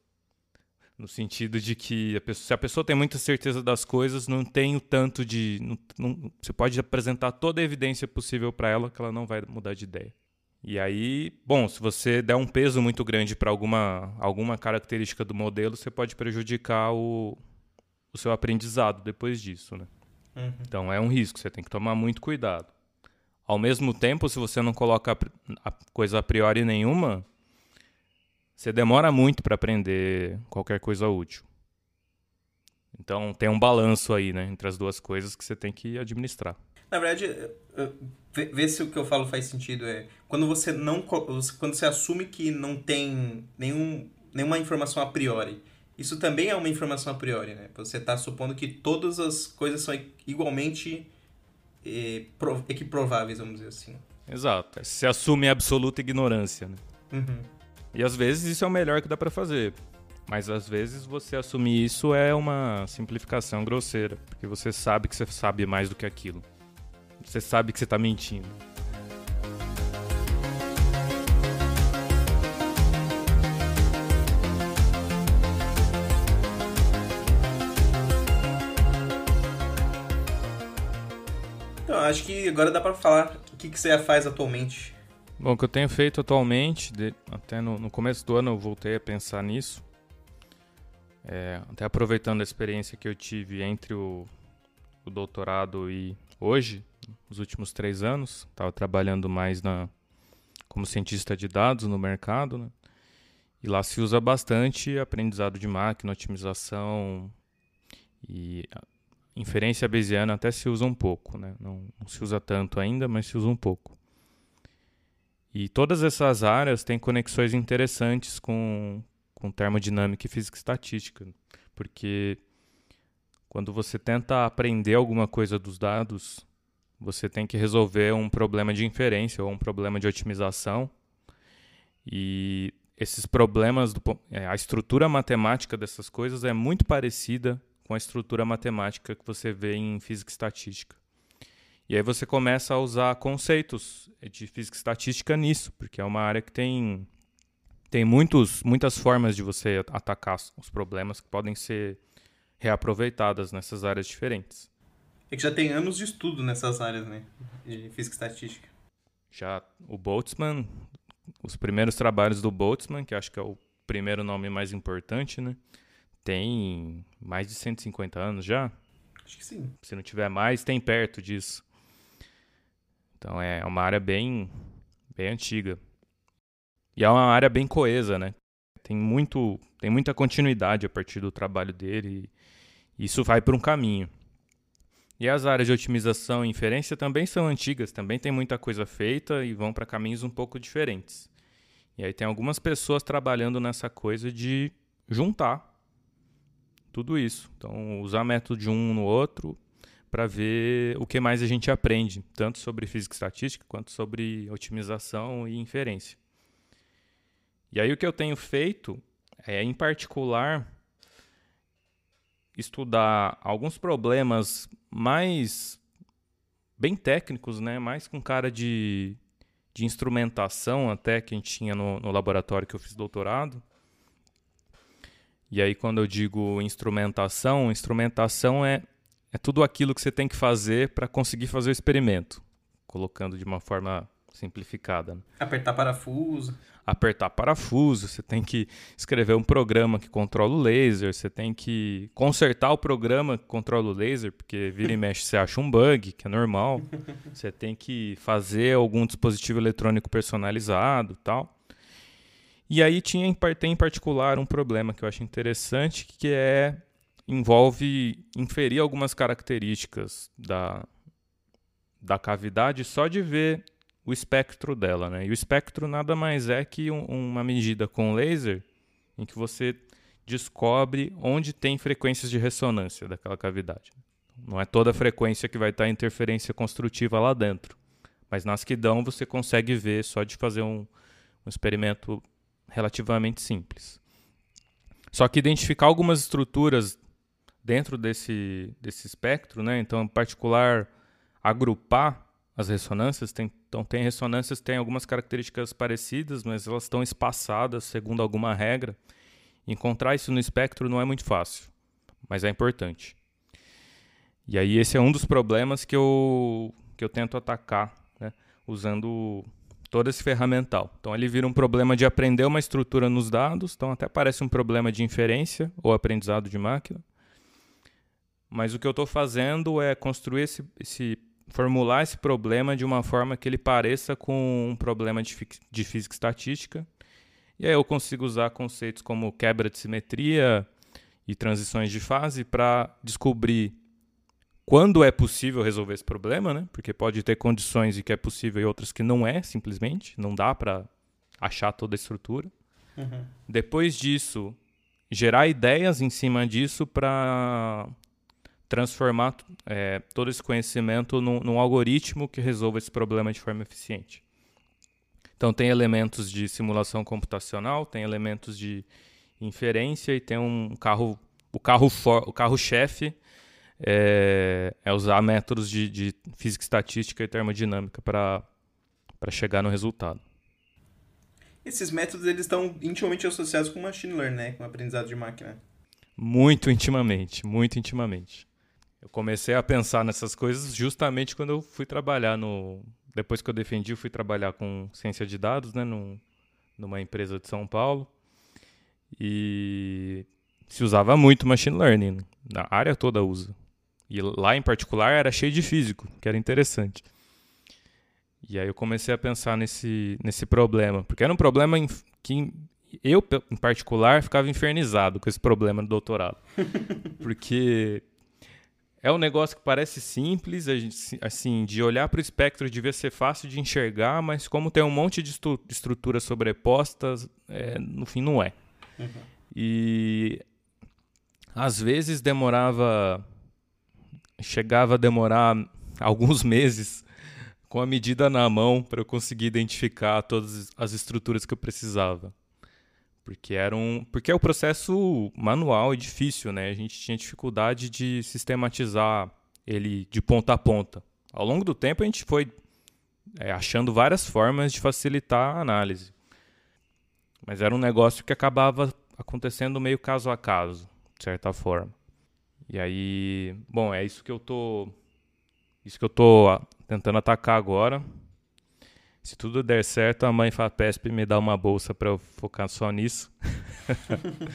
No 0.99 1.09
sentido 1.09 1.59
de 1.59 1.75
que 1.75 2.16
a 2.16 2.21
pessoa, 2.21 2.47
se 2.47 2.53
a 2.53 2.59
pessoa 2.59 2.85
tem 2.85 2.95
muita 2.95 3.16
certeza 3.16 3.62
das 3.62 3.85
coisas, 3.85 4.29
não 4.29 4.45
tem 4.45 4.77
o 4.77 4.81
tanto 4.81 5.25
de. 5.25 5.59
Não, 5.62 5.79
não, 5.99 6.33
você 6.40 6.53
pode 6.53 6.79
apresentar 6.79 7.33
toda 7.33 7.61
a 7.61 7.64
evidência 7.64 8.07
possível 8.07 8.53
para 8.53 8.68
ela 8.68 8.90
que 8.90 9.01
ela 9.01 9.11
não 9.11 9.25
vai 9.25 9.40
mudar 9.49 9.73
de 9.73 9.85
ideia. 9.85 10.12
E 10.62 10.79
aí, 10.79 11.33
bom, 11.45 11.66
se 11.66 11.81
você 11.81 12.23
der 12.23 12.37
um 12.37 12.47
peso 12.47 12.81
muito 12.81 13.05
grande 13.05 13.35
para 13.35 13.51
alguma, 13.51 14.14
alguma 14.21 14.59
característica 14.59 15.25
do 15.25 15.35
modelo, 15.35 15.77
você 15.77 15.90
pode 15.90 16.14
prejudicar 16.14 16.92
o, 16.92 17.37
o 18.12 18.18
seu 18.18 18.31
aprendizado 18.31 19.03
depois 19.03 19.40
disso, 19.40 19.77
né? 19.77 19.88
Uhum. 20.37 20.53
Então 20.61 20.92
é 20.92 21.01
um 21.01 21.09
risco, 21.09 21.38
você 21.38 21.51
tem 21.51 21.64
que 21.64 21.71
tomar 21.71 21.95
muito 21.95 22.21
cuidado. 22.21 22.66
Ao 23.45 23.59
mesmo 23.59 23.92
tempo, 23.92 24.29
se 24.29 24.38
você 24.38 24.62
não 24.62 24.73
coloca 24.73 25.18
a 25.64 25.71
coisa 25.92 26.21
a 26.21 26.23
priori 26.23 26.64
nenhuma, 26.64 27.27
você 28.62 28.72
demora 28.72 29.11
muito 29.11 29.42
para 29.42 29.57
aprender 29.57 30.38
qualquer 30.48 30.79
coisa 30.79 31.09
útil. 31.09 31.42
Então, 32.96 33.35
tem 33.35 33.48
um 33.48 33.59
balanço 33.59 34.14
aí, 34.14 34.33
né, 34.33 34.44
entre 34.44 34.68
as 34.68 34.79
duas 34.79 35.01
coisas 35.01 35.35
que 35.35 35.44
você 35.44 35.57
tem 35.57 35.72
que 35.72 35.98
administrar. 35.98 36.55
Na 36.88 37.01
verdade, 37.01 37.27
ver 38.35 38.68
se 38.68 38.85
o 38.85 38.90
que 38.90 38.96
eu 38.96 39.05
falo 39.05 39.27
faz 39.27 39.46
sentido 39.46 39.85
é 39.85 40.07
quando 40.29 40.46
você 40.46 40.70
não 40.70 41.03
quando 41.03 41.75
você 41.75 41.87
assume 41.87 42.27
que 42.27 42.53
não 42.53 42.77
tem 42.77 43.48
nenhum, 43.59 44.09
nenhuma 44.33 44.59
informação 44.59 45.03
a 45.03 45.07
priori. 45.07 45.61
Isso 45.98 46.20
também 46.20 46.48
é 46.48 46.55
uma 46.55 46.68
informação 46.68 47.12
a 47.12 47.16
priori, 47.16 47.55
né? 47.55 47.68
Você 47.75 47.96
está 47.96 48.16
supondo 48.16 48.55
que 48.55 48.68
todas 48.68 49.18
as 49.18 49.46
coisas 49.46 49.81
são 49.81 49.98
igualmente 50.25 51.11
eh, 51.85 52.27
equiprováveis, 52.68 53.38
vamos 53.38 53.55
dizer 53.55 53.68
assim. 53.68 53.96
Exato. 54.29 54.79
Você 54.85 55.07
assume 55.07 55.48
absoluta 55.48 56.01
ignorância, 56.01 56.68
né? 56.68 56.77
Uhum. 57.12 57.62
E 57.94 58.02
às 58.02 58.16
vezes 58.16 58.44
isso 58.44 58.64
é 58.64 58.66
o 58.66 58.70
melhor 58.70 59.02
que 59.02 59.09
dá 59.09 59.16
para 59.16 59.31
fazer. 59.31 59.74
Mas 60.28 60.48
às 60.48 60.68
vezes 60.68 61.05
você 61.05 61.37
assumir 61.37 61.85
isso 61.85 62.14
é 62.14 62.35
uma 62.35 62.87
simplificação 62.87 63.64
grosseira, 63.64 64.16
porque 64.26 64.46
você 64.46 64.72
sabe 64.72 65.09
que 65.09 65.16
você 65.16 65.26
sabe 65.26 65.66
mais 65.66 65.88
do 65.88 65.94
que 65.94 66.07
aquilo. 66.07 66.42
Você 67.22 67.40
sabe 67.40 67.72
que 67.72 67.78
você 67.78 67.85
está 67.85 67.98
mentindo. 67.98 68.48
Então, 81.85 82.00
acho 82.00 82.24
que 82.24 82.48
agora 82.48 82.70
dá 82.70 82.81
para 82.81 82.94
falar 82.94 83.37
o 83.52 83.57
que, 83.57 83.68
que 83.68 83.78
você 83.78 83.98
faz 83.98 84.26
atualmente. 84.26 84.91
Bom, 85.42 85.55
o 85.55 85.57
que 85.57 85.64
eu 85.64 85.68
tenho 85.68 85.88
feito 85.88 86.20
atualmente, 86.20 86.92
de, 86.92 87.12
até 87.28 87.61
no, 87.61 87.76
no, 87.76 87.90
começo 87.90 88.24
do 88.24 88.37
ano 88.37 88.52
eu 88.52 88.57
voltei 88.57 88.94
a 88.94 89.00
pensar 89.00 89.42
nisso. 89.42 89.83
É, 91.24 91.61
até 91.68 91.85
aproveitando 91.85 92.38
a 92.38 92.44
experiência 92.44 92.96
que 92.96 93.09
eu 93.09 93.14
tive 93.16 93.61
entre 93.61 93.92
o, 93.92 94.24
o 95.05 95.11
doutorado 95.11 95.90
e 95.90 96.16
hoje, 96.38 96.85
os 97.28 97.40
últimos 97.40 97.72
três 97.72 98.05
anos. 98.05 98.46
Estava 98.50 98.70
trabalhando 98.70 99.28
mais 99.28 99.61
na, 99.61 99.88
como 100.68 100.87
cientista 100.87 101.37
de 101.37 101.48
dados 101.48 101.88
no 101.88 101.98
mercado. 101.98 102.57
Né? 102.57 102.68
E 103.64 103.66
lá 103.66 103.83
se 103.83 104.00
usa 104.00 104.20
bastante 104.20 104.96
aprendizado 104.96 105.59
de 105.59 105.66
máquina, 105.66 106.12
otimização 106.12 107.28
e 108.28 108.62
inferência 109.35 109.88
bayesiana 109.88 110.35
até 110.35 110.52
se 110.52 110.68
usa 110.68 110.85
um 110.85 110.94
pouco. 110.94 111.37
Né? 111.37 111.57
Não, 111.59 111.85
não 111.98 112.07
se 112.07 112.22
usa 112.22 112.38
tanto 112.38 112.78
ainda, 112.78 113.09
mas 113.09 113.26
se 113.26 113.37
usa 113.37 113.48
um 113.48 113.57
pouco. 113.57 114.00
E 115.55 115.69
todas 115.69 116.03
essas 116.03 116.43
áreas 116.43 116.83
têm 116.83 116.99
conexões 116.99 117.53
interessantes 117.53 118.38
com, 118.38 119.03
com 119.35 119.51
termodinâmica 119.51 120.27
e 120.27 120.31
física 120.31 120.57
estatística, 120.57 121.27
porque 121.75 122.38
quando 123.49 123.73
você 123.73 123.99
tenta 123.99 124.47
aprender 124.47 124.95
alguma 124.95 125.29
coisa 125.29 125.59
dos 125.59 125.79
dados, 125.79 126.47
você 126.99 127.29
tem 127.29 127.47
que 127.47 127.59
resolver 127.59 128.15
um 128.15 128.31
problema 128.31 128.73
de 128.73 128.87
inferência 128.87 129.45
ou 129.45 129.51
um 129.51 129.59
problema 129.59 130.01
de 130.01 130.07
otimização. 130.07 130.88
E 132.07 132.73
esses 132.97 133.27
problemas, 133.27 133.93
do, 133.93 134.01
é, 134.31 134.47
a 134.47 134.55
estrutura 134.55 135.09
matemática 135.09 135.77
dessas 135.77 136.09
coisas 136.09 136.45
é 136.45 136.53
muito 136.53 136.87
parecida 136.87 137.61
com 137.85 137.95
a 137.95 137.99
estrutura 137.99 138.45
matemática 138.45 139.15
que 139.15 139.27
você 139.27 139.53
vê 139.53 139.75
em 139.75 140.01
física 140.01 140.31
estatística. 140.31 140.97
E 141.88 141.97
aí 141.97 142.03
você 142.03 142.25
começa 142.25 142.75
a 142.75 142.79
usar 142.79 143.14
conceitos 143.16 144.11
de 144.31 144.47
física 144.47 144.77
e 144.77 144.79
estatística 144.79 145.37
nisso, 145.37 145.73
porque 145.73 146.01
é 146.01 146.05
uma 146.05 146.21
área 146.21 146.40
que 146.40 146.53
tem, 146.53 147.07
tem 147.90 148.05
muitos, 148.05 148.62
muitas 148.62 148.97
formas 148.97 149.37
de 149.37 149.42
você 149.42 149.85
atacar 149.90 150.37
os 150.57 150.71
problemas 150.71 151.21
que 151.21 151.29
podem 151.29 151.55
ser 151.55 151.99
reaproveitadas 152.59 153.53
nessas 153.53 153.85
áreas 153.85 154.07
diferentes. 154.07 154.71
É 155.31 155.37
que 155.37 155.42
já 155.42 155.51
tem 155.51 155.71
anos 155.71 155.97
de 155.97 156.05
estudo 156.05 156.42
nessas 156.42 156.81
áreas, 156.81 157.07
né? 157.07 157.25
De 157.66 157.90
física 157.90 158.14
e 158.14 158.16
estatística. 158.16 158.68
Já 159.31 159.62
o 159.88 159.99
Boltzmann, 159.99 160.68
os 161.42 161.57
primeiros 161.57 161.95
trabalhos 161.95 162.40
do 162.40 162.51
Boltzmann, 162.51 163.05
que 163.05 163.14
acho 163.14 163.33
que 163.33 163.38
é 163.38 163.42
o 163.42 163.59
primeiro 163.87 164.23
nome 164.23 164.49
mais 164.49 164.73
importante, 164.73 165.40
né? 165.40 165.57
Tem 166.23 167.05
mais 167.21 167.49
de 167.49 167.55
150 167.55 168.21
anos 168.21 168.45
já. 168.45 168.71
Acho 169.25 169.38
que 169.38 169.45
sim. 169.45 169.75
Se 169.83 169.95
não 169.95 170.03
tiver 170.03 170.29
mais, 170.29 170.62
tem 170.62 170.81
perto 170.81 171.21
disso. 171.21 171.64
Então 173.22 173.40
é 173.40 173.64
uma 173.64 173.80
área 173.82 174.00
bem, 174.00 174.50
bem 175.16 175.28
antiga. 175.28 175.78
E 176.96 177.04
é 177.04 177.08
uma 177.08 177.26
área 177.26 177.48
bem 177.48 177.68
coesa, 177.68 178.18
né? 178.18 178.35
Tem, 178.82 178.96
muito, 178.96 179.61
tem 179.78 179.88
muita 179.88 180.12
continuidade 180.12 180.85
a 180.85 180.88
partir 180.88 181.20
do 181.20 181.30
trabalho 181.30 181.72
dele. 181.72 182.28
E 182.98 183.04
isso 183.04 183.22
vai 183.22 183.40
por 183.40 183.54
um 183.54 183.61
caminho. 183.61 184.11
E 185.20 185.28
as 185.28 185.46
áreas 185.46 185.68
de 185.68 185.72
otimização 185.72 186.44
e 186.44 186.48
inferência 186.48 186.96
também 186.96 187.24
são 187.24 187.46
antigas, 187.46 187.92
também 187.92 188.18
tem 188.18 188.32
muita 188.32 188.58
coisa 188.58 188.85
feita 188.85 189.44
e 189.44 189.54
vão 189.54 189.72
para 189.72 189.87
caminhos 189.87 190.24
um 190.24 190.30
pouco 190.30 190.58
diferentes. 190.58 191.30
E 191.96 192.04
aí 192.04 192.12
tem 192.12 192.26
algumas 192.26 192.58
pessoas 192.58 193.04
trabalhando 193.04 193.61
nessa 193.61 193.88
coisa 193.88 194.32
de 194.32 194.72
juntar 195.08 195.80
tudo 196.92 197.16
isso. 197.16 197.48
Então, 197.56 198.00
usar 198.00 198.24
método 198.24 198.58
de 198.58 198.68
um 198.68 198.92
no 198.92 199.02
outro 199.02 199.56
para 200.12 200.27
ver 200.27 200.94
o 200.98 201.07
que 201.07 201.18
mais 201.18 201.42
a 201.42 201.46
gente 201.46 201.70
aprende, 201.70 202.22
tanto 202.35 202.59
sobre 202.59 202.87
física 202.87 203.14
e 203.14 203.16
estatística 203.16 203.64
quanto 203.66 203.90
sobre 203.90 204.46
otimização 204.51 205.48
e 205.48 205.57
inferência. 205.59 206.18
E 207.72 207.81
aí 207.81 207.90
o 207.90 207.96
que 207.96 208.05
eu 208.05 208.12
tenho 208.12 208.37
feito 208.37 209.03
é, 209.46 209.62
em 209.62 209.72
particular, 209.72 210.70
estudar 212.59 213.38
alguns 213.40 213.79
problemas 213.79 214.68
mais 214.90 215.81
bem 216.77 216.94
técnicos, 216.94 217.59
né? 217.59 217.79
Mais 217.79 218.07
com 218.07 218.20
cara 218.20 218.51
de, 218.51 219.16
de 219.72 219.87
instrumentação 219.87 220.90
até 220.90 221.22
que 221.22 221.35
a 221.35 221.38
gente 221.38 221.51
tinha 221.51 221.75
no, 221.75 221.98
no 221.98 222.11
laboratório 222.11 222.68
que 222.68 222.77
eu 222.77 222.81
fiz 222.81 222.94
doutorado. 222.94 223.62
E 225.51 225.62
aí 225.62 225.75
quando 225.75 226.03
eu 226.03 226.07
digo 226.07 226.61
instrumentação, 226.61 227.72
instrumentação 227.72 228.64
é, 228.64 228.83
é 229.33 229.38
tudo 229.38 229.62
aquilo 229.62 229.95
que 229.95 230.01
você 230.01 230.12
tem 230.12 230.29
que 230.29 230.37
fazer 230.37 230.90
para 230.90 231.09
conseguir 231.09 231.47
fazer 231.47 231.71
o 231.71 231.73
experimento, 231.73 232.42
colocando 232.87 233.38
de 233.38 233.45
uma 233.45 233.61
forma 233.61 234.09
simplificada. 234.33 235.14
Né? 235.14 235.21
Apertar 235.40 235.73
parafuso 235.73 236.57
apertar 236.87 237.31
parafuso, 237.31 238.09
você 238.09 238.23
tem 238.23 238.42
que 238.42 238.68
escrever 238.97 239.35
um 239.35 239.42
programa 239.42 239.99
que 239.99 240.09
controla 240.09 240.55
o 240.55 240.61
laser, 240.61 241.14
você 241.14 241.31
tem 241.31 241.55
que 241.55 242.11
consertar 242.14 242.73
o 242.73 242.79
programa 242.79 243.38
que 243.38 243.45
controla 243.45 243.90
o 243.90 243.92
laser, 243.92 244.33
porque 244.33 244.73
vira 244.75 244.92
e 244.92 244.97
mexe 244.97 245.25
você 245.25 245.37
acha 245.37 245.61
um 245.61 245.71
bug, 245.71 246.12
que 246.12 246.27
é 246.27 246.31
normal. 246.31 246.81
Você 247.33 247.51
tem 247.51 247.75
que 247.75 248.16
fazer 248.21 248.75
algum 248.75 249.07
dispositivo 249.07 249.59
eletrônico 249.59 250.11
personalizado 250.11 251.16
tal. 251.23 251.59
E 252.68 252.83
aí 252.83 253.01
tinha 253.01 253.33
tem 253.59 253.73
em 253.73 253.77
particular 253.77 254.38
um 254.38 254.47
problema 254.47 254.92
que 254.92 255.03
eu 255.03 255.09
acho 255.09 255.23
interessante, 255.23 256.07
que 256.07 256.29
é 256.29 256.77
envolve 257.26 258.24
inferir 258.37 258.80
algumas 258.80 259.14
características 259.14 260.30
da, 260.37 260.85
da 262.00 262.18
cavidade 262.18 262.85
só 262.85 263.06
de 263.08 263.22
ver 263.22 263.64
o 264.04 264.12
espectro 264.12 264.74
dela. 264.74 265.08
Né? 265.08 265.26
E 265.26 265.30
o 265.30 265.32
espectro 265.32 265.87
nada 265.87 266.16
mais 266.16 266.48
é 266.48 266.64
que 266.64 266.90
um, 266.90 267.04
uma 267.04 267.44
medida 267.44 267.87
com 267.87 268.14
laser 268.14 268.62
em 269.16 269.24
que 269.24 269.37
você 269.37 269.76
descobre 270.26 271.12
onde 271.20 271.52
tem 271.52 271.78
frequências 271.78 272.30
de 272.30 272.38
ressonância 272.38 273.08
daquela 273.08 273.37
cavidade. 273.37 273.90
Não 274.37 274.61
é 274.61 274.64
toda 274.64 274.90
a 274.90 274.94
frequência 274.94 275.48
que 275.48 275.58
vai 275.58 275.70
estar 275.70 275.88
interferência 275.88 276.54
construtiva 276.54 277.20
lá 277.20 277.35
dentro, 277.35 277.76
mas 278.30 278.44
nas 278.44 278.64
que 278.64 278.74
dão 278.74 279.04
você 279.04 279.26
consegue 279.26 279.74
ver 279.74 280.04
só 280.04 280.24
de 280.24 280.37
fazer 280.37 280.62
um, 280.62 280.87
um 281.44 281.48
experimento 281.48 282.22
relativamente 282.68 283.40
simples. 283.40 284.00
Só 285.12 285.28
que 285.28 285.38
identificar 285.38 285.87
algumas 285.87 286.20
estruturas 286.20 286.98
dentro 287.62 287.96
desse, 287.96 288.75
desse 288.81 289.07
espectro, 289.07 289.62
né? 289.62 289.79
então, 289.79 290.03
em 290.03 290.09
particular, 290.09 290.88
agrupar 291.42 292.27
as 292.57 292.68
ressonâncias. 292.68 293.33
Tem, 293.33 293.51
então, 293.68 293.85
tem 293.85 294.03
ressonâncias 294.03 294.59
que 294.59 294.66
têm 294.66 294.77
algumas 294.77 295.05
características 295.05 295.72
parecidas, 295.72 296.42
mas 296.42 296.66
elas 296.66 296.85
estão 296.85 297.03
espaçadas 297.03 297.85
segundo 297.85 298.22
alguma 298.22 298.55
regra. 298.55 298.96
Encontrar 299.66 300.14
isso 300.14 300.33
no 300.33 300.40
espectro 300.40 300.88
não 300.88 301.01
é 301.01 301.05
muito 301.05 301.25
fácil, 301.25 301.70
mas 302.29 302.42
é 302.42 302.48
importante. 302.48 303.16
E 304.46 304.59
aí 304.59 304.79
esse 304.79 304.96
é 304.96 305.01
um 305.01 305.12
dos 305.12 305.25
problemas 305.25 305.85
que 305.85 305.94
eu, 305.94 306.75
que 306.96 307.05
eu 307.05 307.09
tento 307.09 307.37
atacar, 307.37 307.94
né, 308.18 308.33
usando 308.66 309.44
todo 309.88 310.11
esse 310.11 310.22
ferramental. 310.22 310.92
Então 310.98 311.14
ele 311.14 311.29
vira 311.29 311.46
um 311.46 311.53
problema 311.53 311.94
de 311.94 312.05
aprender 312.05 312.44
uma 312.44 312.59
estrutura 312.59 313.09
nos 313.09 313.31
dados, 313.31 313.75
então 313.77 313.92
até 313.92 314.09
parece 314.09 314.42
um 314.42 314.48
problema 314.48 314.90
de 314.90 315.05
inferência 315.05 315.70
ou 315.81 315.92
aprendizado 315.92 316.51
de 316.51 316.59
máquina. 316.59 317.01
Mas 318.53 318.75
o 318.75 318.79
que 318.79 318.87
eu 318.87 318.91
estou 318.91 319.07
fazendo 319.07 319.81
é 319.81 319.95
construir 319.95 320.43
esse, 320.43 320.62
esse 320.79 321.19
formular 321.49 322.03
esse 322.03 322.19
problema 322.19 322.77
de 322.77 322.85
uma 322.85 323.03
forma 323.03 323.35
que 323.35 323.49
ele 323.49 323.57
pareça 323.57 324.15
com 324.15 324.69
um 324.71 324.77
problema 324.77 325.23
de, 325.23 325.35
de 325.71 325.85
física 325.85 326.15
estatística. 326.15 326.87
E 327.59 327.67
aí 327.67 327.73
eu 327.73 327.83
consigo 327.83 328.27
usar 328.27 328.51
conceitos 328.51 329.01
como 329.01 329.33
quebra 329.33 329.71
de 329.71 329.79
simetria 329.79 330.67
e 331.27 331.35
transições 331.35 331.91
de 331.91 331.99
fase 331.99 332.45
para 332.45 332.95
descobrir 333.03 333.73
quando 334.67 335.03
é 335.03 335.11
possível 335.11 335.62
resolver 335.62 335.95
esse 335.95 336.05
problema, 336.05 336.53
né? 336.53 336.69
Porque 336.73 336.93
pode 336.93 337.23
ter 337.23 337.37
condições 337.37 337.97
em 337.97 338.03
que 338.03 338.12
é 338.12 338.17
possível 338.17 338.61
e 338.61 338.67
outras 338.67 338.93
que 338.93 339.03
não 339.03 339.27
é, 339.27 339.43
simplesmente. 339.43 340.15
Não 340.21 340.35
dá 340.35 340.55
para 340.55 340.85
achar 341.41 341.73
toda 341.73 341.95
a 341.95 341.97
estrutura. 341.97 342.53
Uhum. 342.99 343.25
Depois 343.49 343.97
disso, 343.97 344.55
gerar 345.11 345.49
ideias 345.49 346.03
em 346.03 346.11
cima 346.11 346.47
disso 346.47 346.87
para 346.87 347.88
transformar 348.72 349.37
é, 349.66 350.00
todo 350.14 350.30
esse 350.30 350.42
conhecimento 350.42 351.20
num, 351.20 351.40
num, 351.40 351.58
algoritmo 351.58 352.26
que 352.26 352.40
resolva 352.40 352.78
esse 352.78 352.90
problema 352.90 353.30
de 353.30 353.38
forma 353.38 353.61
eficiente. 353.61 354.24
Então, 355.37 355.52
tem 355.52 355.68
elementos 355.68 356.32
de 356.32 356.48
simulação 356.48 357.04
computacional, 357.04 357.85
tem 357.85 358.02
elementos 358.02 358.56
de 358.56 358.82
inferência 359.38 360.14
e 360.14 360.20
tem 360.20 360.38
um 360.38 360.74
carro, 360.74 361.18
o 361.52 361.61
carro 361.61 361.90
for, 361.90 362.26
o 362.26 362.32
carro 362.32 362.56
chefe 362.56 363.14
é, 363.78 364.74
é 364.82 364.90
usar 364.90 365.20
métodos 365.20 365.68
de, 365.68 365.90
de, 365.90 366.14
física 366.38 366.64
estatística 366.64 367.22
e 367.22 367.28
termodinâmica 367.28 368.00
para 368.00 368.42
chegar 369.28 369.62
no 369.62 369.68
resultado. 369.68 370.18
Esses 371.62 371.90
métodos 371.90 372.26
eles 372.26 372.46
estão 372.46 372.74
intimamente 372.80 373.26
associados 373.26 373.68
com 373.68 373.82
machine 373.82 374.14
learning, 374.14 374.37
né? 374.37 374.52
com 374.52 374.64
aprendizado 374.64 375.08
de 375.08 375.14
máquina. 375.14 375.61
Muito 376.16 376.70
intimamente, 376.70 377.44
muito 377.44 377.78
intimamente. 377.78 378.50
Eu 379.03 379.09
comecei 379.09 379.55
a 379.55 379.62
pensar 379.62 380.05
nessas 380.05 380.35
coisas 380.37 380.75
justamente 380.75 381.35
quando 381.35 381.51
eu 381.51 381.61
fui 381.61 381.85
trabalhar 381.85 382.38
no. 382.38 382.85
Depois 383.15 383.43
que 383.43 383.51
eu 383.51 383.55
defendi, 383.55 383.93
eu 383.93 383.97
fui 383.97 384.09
trabalhar 384.09 384.53
com 384.53 384.88
ciência 384.93 385.27
de 385.27 385.37
dados, 385.37 385.75
né, 385.75 385.83
num, 385.83 386.19
numa 386.79 387.01
empresa 387.01 387.38
de 387.38 387.49
São 387.49 387.67
Paulo. 387.67 388.07
E 389.21 390.25
se 390.69 390.83
usava 390.83 391.17
muito 391.17 391.47
machine 391.47 391.77
learning. 391.77 392.19
Na 392.51 392.67
área 392.71 392.95
toda 392.97 393.23
usa. 393.23 393.55
E 394.09 394.21
lá 394.23 394.57
em 394.57 394.62
particular 394.62 395.11
era 395.11 395.33
cheio 395.33 395.53
de 395.53 395.62
físico, 395.62 396.09
que 396.21 396.29
era 396.29 396.38
interessante. 396.38 397.03
E 398.49 398.59
aí 398.59 398.67
eu 398.67 398.75
comecei 398.75 399.12
a 399.12 399.19
pensar 399.19 399.57
nesse, 399.57 400.19
nesse 400.23 400.47
problema, 400.47 401.03
porque 401.05 401.25
era 401.25 401.33
um 401.33 401.37
problema 401.37 401.79
em, 401.79 401.87
que 402.23 402.53
eu, 403.03 403.23
em 403.51 403.57
particular, 403.57 404.23
ficava 404.23 404.49
infernizado 404.49 405.19
com 405.21 405.29
esse 405.29 405.41
problema 405.41 405.83
no 405.83 405.88
doutorado. 405.88 406.37
porque 407.23 408.03
é 409.03 409.11
um 409.11 409.19
negócio 409.19 409.57
que 409.57 409.62
parece 409.62 410.01
simples, 410.01 410.67
assim, 411.21 411.65
de 411.65 411.83
olhar 411.83 412.09
para 412.09 412.19
o 412.19 412.21
espectro 412.21 412.71
devia 412.71 412.93
ser 412.93 413.11
fácil 413.11 413.49
de 413.49 413.59
enxergar, 413.59 414.23
mas 414.23 414.47
como 414.47 414.71
tem 414.71 414.83
um 414.83 414.91
monte 414.91 415.21
de 415.21 415.37
estruturas 415.69 416.23
sobrepostas, 416.23 417.29
é, 417.49 417.79
no 417.81 418.07
fim 418.07 418.23
não 418.23 418.41
é. 418.41 418.53
Uhum. 418.99 419.09
E 419.57 420.41
às 421.53 421.81
vezes 421.81 422.21
demorava 422.21 423.27
chegava 424.41 424.95
a 424.95 424.99
demorar 424.99 425.57
alguns 425.99 426.43
meses 426.45 427.05
com 427.69 427.81
a 427.81 427.87
medida 427.87 428.31
na 428.31 428.49
mão 428.49 428.83
para 428.83 429.01
eu 429.01 429.05
conseguir 429.05 429.47
identificar 429.47 430.23
todas 430.23 430.71
as 430.77 430.93
estruturas 430.93 431.45
que 431.45 431.55
eu 431.55 431.59
precisava. 431.59 432.33
Porque 433.24 433.54
era 433.54 433.76
um, 433.76 434.04
porque 434.11 434.30
é 434.30 434.35
o 434.35 434.37
um 434.37 434.40
processo 434.40 435.32
manual 435.37 435.94
e 435.94 435.96
difícil, 435.96 436.52
né? 436.52 436.70
A 436.70 436.74
gente 436.74 436.98
tinha 436.98 437.16
dificuldade 437.16 437.88
de 437.88 438.22
sistematizar 438.22 439.30
ele 439.66 440.06
de 440.11 440.20
ponta 440.20 440.52
a 440.52 440.58
ponta. 440.58 441.02
Ao 441.32 441.46
longo 441.46 441.64
do 441.64 441.74
tempo 441.74 442.02
a 442.02 442.06
gente 442.06 442.24
foi 442.24 442.50
é, 443.38 443.52
achando 443.52 443.92
várias 443.92 444.28
formas 444.28 444.72
de 444.72 444.80
facilitar 444.80 445.56
a 445.56 445.61
análise. 445.61 446.12
Mas 447.46 447.61
era 447.61 447.74
um 447.74 447.78
negócio 447.78 448.24
que 448.24 448.32
acabava 448.32 448.92
acontecendo 449.16 449.80
meio 449.80 449.98
caso 449.98 450.30
a 450.30 450.37
caso, 450.37 450.88
de 451.18 451.24
certa 451.24 451.52
forma. 451.52 451.92
E 452.68 452.78
aí, 452.78 453.56
bom, 453.68 453.94
é 453.94 454.04
isso 454.04 454.22
que 454.22 454.30
eu 454.30 454.38
tô 454.38 454.88
isso 455.85 455.98
que 455.98 456.04
eu 456.04 456.08
tô 456.08 456.61
tentando 456.87 457.18
atacar 457.18 457.56
agora. 457.56 458.02
Se 459.22 459.37
tudo 459.37 459.62
der 459.62 459.85
certo, 459.85 460.26
a 460.26 460.32
mãe 460.32 460.50
FAPESP 460.50 461.11
me 461.11 461.24
dá 461.24 461.38
uma 461.38 461.56
bolsa 461.56 461.94
para 461.94 462.08
eu 462.08 462.18
focar 462.18 462.68
só 462.68 462.90
nisso. 462.90 463.32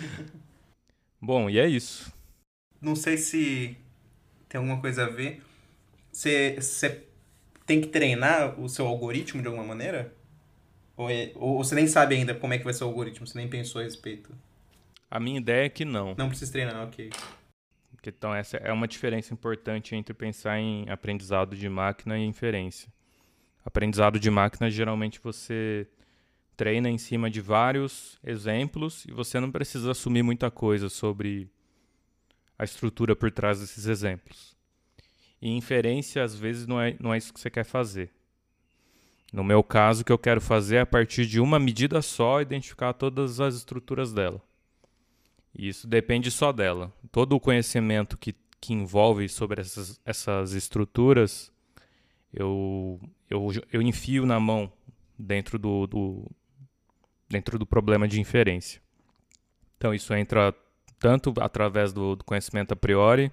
bom, 1.22 1.50
e 1.50 1.58
é 1.58 1.68
isso. 1.68 2.12
Não 2.82 2.96
sei 2.96 3.18
se 3.18 3.78
tem 4.50 4.60
alguma 4.60 4.82
coisa 4.82 5.06
a 5.06 5.10
ver. 5.10 5.42
Você 6.12 7.06
tem 7.66 7.80
que 7.80 7.88
treinar 7.88 8.60
o 8.60 8.68
seu 8.68 8.86
algoritmo 8.86 9.42
de 9.42 9.48
alguma 9.48 9.66
maneira? 9.66 10.14
Ou, 10.98 11.10
é, 11.10 11.32
ou 11.36 11.64
você 11.64 11.74
nem 11.74 11.88
sabe 11.88 12.16
ainda 12.16 12.36
como 12.36 12.54
é 12.54 12.58
que 12.58 12.64
vai 12.64 12.74
ser 12.74 12.84
o 12.84 12.88
algoritmo? 12.88 13.26
Você 13.26 13.38
nem 13.38 13.48
pensou 13.48 13.80
a 13.80 13.84
respeito? 13.84 14.36
A 15.10 15.20
minha 15.20 15.40
ideia 15.40 15.66
é 15.66 15.70
que 15.70 15.86
não. 15.86 16.14
Não 16.18 16.28
precisa 16.28 16.52
treinar, 16.52 16.88
ok. 16.88 17.10
Então, 18.06 18.34
essa 18.34 18.56
é 18.58 18.72
uma 18.72 18.88
diferença 18.88 19.34
importante 19.34 19.94
entre 19.94 20.14
pensar 20.14 20.58
em 20.60 20.90
aprendizado 20.90 21.58
de 21.58 21.68
máquina 21.68 22.18
e 22.18 22.24
inferência. 22.24 22.90
Aprendizado 23.68 24.18
de 24.18 24.32
máquina, 24.32 24.72
geralmente 24.72 25.20
você 25.22 25.86
treina 26.56 26.90
em 26.90 26.98
cima 26.98 27.30
de 27.30 27.42
vários 27.42 28.18
exemplos 28.24 29.04
e 29.04 29.12
você 29.12 29.42
não 29.42 29.52
precisa 29.52 29.92
assumir 29.92 30.24
muita 30.24 30.50
coisa 30.50 30.88
sobre 30.88 31.52
a 32.58 32.64
estrutura 32.64 33.14
por 33.14 33.30
trás 33.30 33.60
desses 33.60 33.86
exemplos. 33.86 34.56
E 35.42 35.50
inferência, 35.50 36.24
às 36.24 36.34
vezes, 36.34 36.66
não 36.66 36.80
é, 36.80 36.96
não 36.98 37.14
é 37.14 37.18
isso 37.18 37.34
que 37.34 37.42
você 37.42 37.50
quer 37.50 37.66
fazer. 37.66 38.10
No 39.34 39.44
meu 39.44 39.62
caso, 39.62 40.02
o 40.02 40.06
que 40.06 40.14
eu 40.14 40.18
quero 40.18 40.40
fazer 40.40 40.78
é, 40.78 40.80
a 40.80 40.86
partir 40.86 41.26
de 41.26 41.42
uma 41.42 41.60
medida 41.60 42.02
só, 42.02 42.40
identificar 42.40 42.94
todas 42.94 43.42
as 43.42 43.54
estruturas 43.54 44.14
dela. 44.14 44.42
E 45.54 45.68
isso 45.68 45.86
depende 45.86 46.32
só 46.32 46.54
dela. 46.54 46.94
Todo 47.12 47.36
o 47.36 47.40
conhecimento 47.40 48.18
que, 48.18 48.34
que 48.62 48.72
envolve 48.72 49.28
sobre 49.28 49.60
essas, 49.60 50.00
essas 50.06 50.54
estruturas, 50.54 51.52
eu, 52.34 52.98
eu, 53.30 53.48
eu 53.72 53.82
enfio 53.82 54.26
na 54.26 54.40
mão 54.40 54.72
dentro 55.18 55.58
do, 55.58 55.88
do, 55.88 56.32
dentro 57.30 57.58
do 57.58 57.66
problema 57.66 58.08
de 58.08 58.20
inferência. 58.20 58.82
Então, 59.78 59.94
isso 59.94 60.14
entra 60.14 60.54
tanto 61.00 61.34
através 61.40 61.94
do, 61.94 62.16
do 62.16 62.24
conhecimento 62.24 62.74
a 62.74 62.76
priori, 62.76 63.32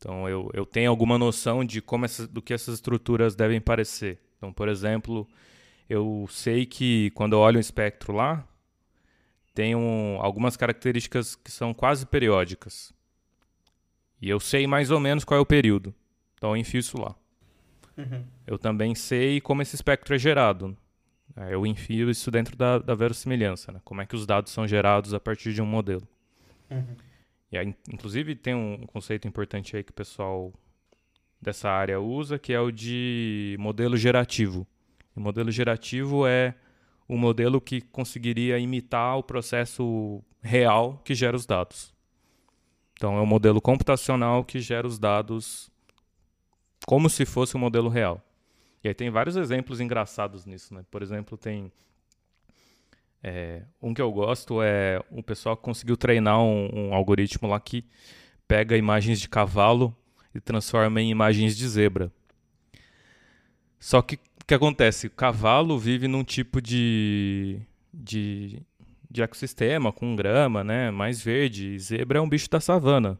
então 0.00 0.26
eu, 0.26 0.50
eu 0.54 0.64
tenho 0.64 0.90
alguma 0.90 1.18
noção 1.18 1.62
de 1.62 1.82
como 1.82 2.06
do 2.30 2.40
que 2.40 2.54
essas 2.54 2.76
estruturas 2.76 3.34
devem 3.34 3.60
parecer. 3.60 4.18
Então, 4.38 4.50
por 4.50 4.66
exemplo, 4.66 5.28
eu 5.90 6.26
sei 6.30 6.64
que 6.64 7.10
quando 7.10 7.34
eu 7.34 7.40
olho 7.40 7.58
um 7.58 7.60
espectro 7.60 8.14
lá, 8.14 8.48
tem 9.54 9.76
um, 9.76 10.18
algumas 10.22 10.56
características 10.56 11.36
que 11.36 11.50
são 11.50 11.74
quase 11.74 12.06
periódicas. 12.06 12.94
E 14.22 14.30
eu 14.30 14.40
sei 14.40 14.66
mais 14.66 14.90
ou 14.90 14.98
menos 14.98 15.22
qual 15.22 15.36
é 15.36 15.40
o 15.40 15.46
período. 15.46 15.94
Então 16.34 16.50
eu 16.50 16.56
enfio 16.56 16.80
isso 16.80 16.98
lá. 16.98 17.14
Uhum. 17.96 18.24
Eu 18.46 18.58
também 18.58 18.94
sei 18.94 19.40
como 19.40 19.62
esse 19.62 19.74
espectro 19.74 20.14
é 20.14 20.18
gerado. 20.18 20.76
É, 21.36 21.54
eu 21.54 21.66
enfio 21.66 22.10
isso 22.10 22.30
dentro 22.30 22.56
da, 22.56 22.78
da 22.78 22.94
verossimilhança, 22.94 23.72
né? 23.72 23.80
como 23.84 24.00
é 24.00 24.06
que 24.06 24.16
os 24.16 24.26
dados 24.26 24.52
são 24.52 24.66
gerados 24.66 25.14
a 25.14 25.20
partir 25.20 25.52
de 25.52 25.62
um 25.62 25.66
modelo. 25.66 26.06
Uhum. 26.70 26.96
E 27.52 27.58
aí, 27.58 27.74
inclusive 27.92 28.34
tem 28.34 28.54
um 28.54 28.86
conceito 28.86 29.26
importante 29.26 29.76
aí 29.76 29.82
que 29.82 29.90
o 29.90 29.94
pessoal 29.94 30.52
dessa 31.40 31.68
área 31.68 32.00
usa, 32.00 32.38
que 32.38 32.52
é 32.52 32.60
o 32.60 32.70
de 32.70 33.56
modelo 33.58 33.96
gerativo. 33.96 34.66
O 35.14 35.20
modelo 35.20 35.50
gerativo 35.50 36.26
é 36.26 36.54
um 37.08 37.16
modelo 37.16 37.60
que 37.60 37.80
conseguiria 37.80 38.58
imitar 38.58 39.18
o 39.18 39.22
processo 39.22 40.22
real 40.40 41.00
que 41.04 41.14
gera 41.14 41.36
os 41.36 41.44
dados. 41.44 41.92
Então, 42.92 43.16
é 43.16 43.20
um 43.20 43.26
modelo 43.26 43.60
computacional 43.60 44.44
que 44.44 44.60
gera 44.60 44.86
os 44.86 44.98
dados 44.98 45.70
como 46.86 47.08
se 47.08 47.24
fosse 47.24 47.56
um 47.56 47.60
modelo 47.60 47.88
real. 47.88 48.20
E 48.82 48.88
aí 48.88 48.94
tem 48.94 49.10
vários 49.10 49.36
exemplos 49.36 49.80
engraçados 49.80 50.46
nisso. 50.46 50.74
Né? 50.74 50.84
Por 50.90 51.02
exemplo, 51.02 51.36
tem 51.36 51.70
é, 53.22 53.62
um 53.80 53.92
que 53.92 54.00
eu 54.00 54.10
gosto 54.10 54.62
é 54.62 55.02
o 55.10 55.22
pessoal 55.22 55.56
que 55.56 55.62
conseguiu 55.62 55.96
treinar 55.96 56.40
um, 56.40 56.88
um, 56.88 56.94
algoritmo 56.94 57.48
lá 57.48 57.60
que 57.60 57.84
pega 58.48 58.76
imagens 58.76 59.20
de 59.20 59.28
cavalo 59.28 59.94
e 60.34 60.40
transforma 60.40 61.00
em 61.00 61.10
imagens 61.10 61.56
de 61.56 61.68
zebra. 61.68 62.10
Só 63.78 64.00
que 64.02 64.18
que 64.50 64.54
acontece? 64.54 65.06
O 65.06 65.10
cavalo 65.10 65.78
vive 65.78 66.08
num 66.08 66.24
tipo 66.24 66.60
de, 66.60 67.60
de, 67.94 68.60
de 69.08 69.22
ecossistema 69.22 69.92
com 69.92 70.16
grama, 70.16 70.64
né? 70.64 70.90
Mais 70.90 71.22
verde. 71.22 71.74
E 71.74 71.78
zebra 71.78 72.18
é 72.18 72.20
um 72.20 72.28
bicho 72.28 72.50
da 72.50 72.58
savana. 72.58 73.16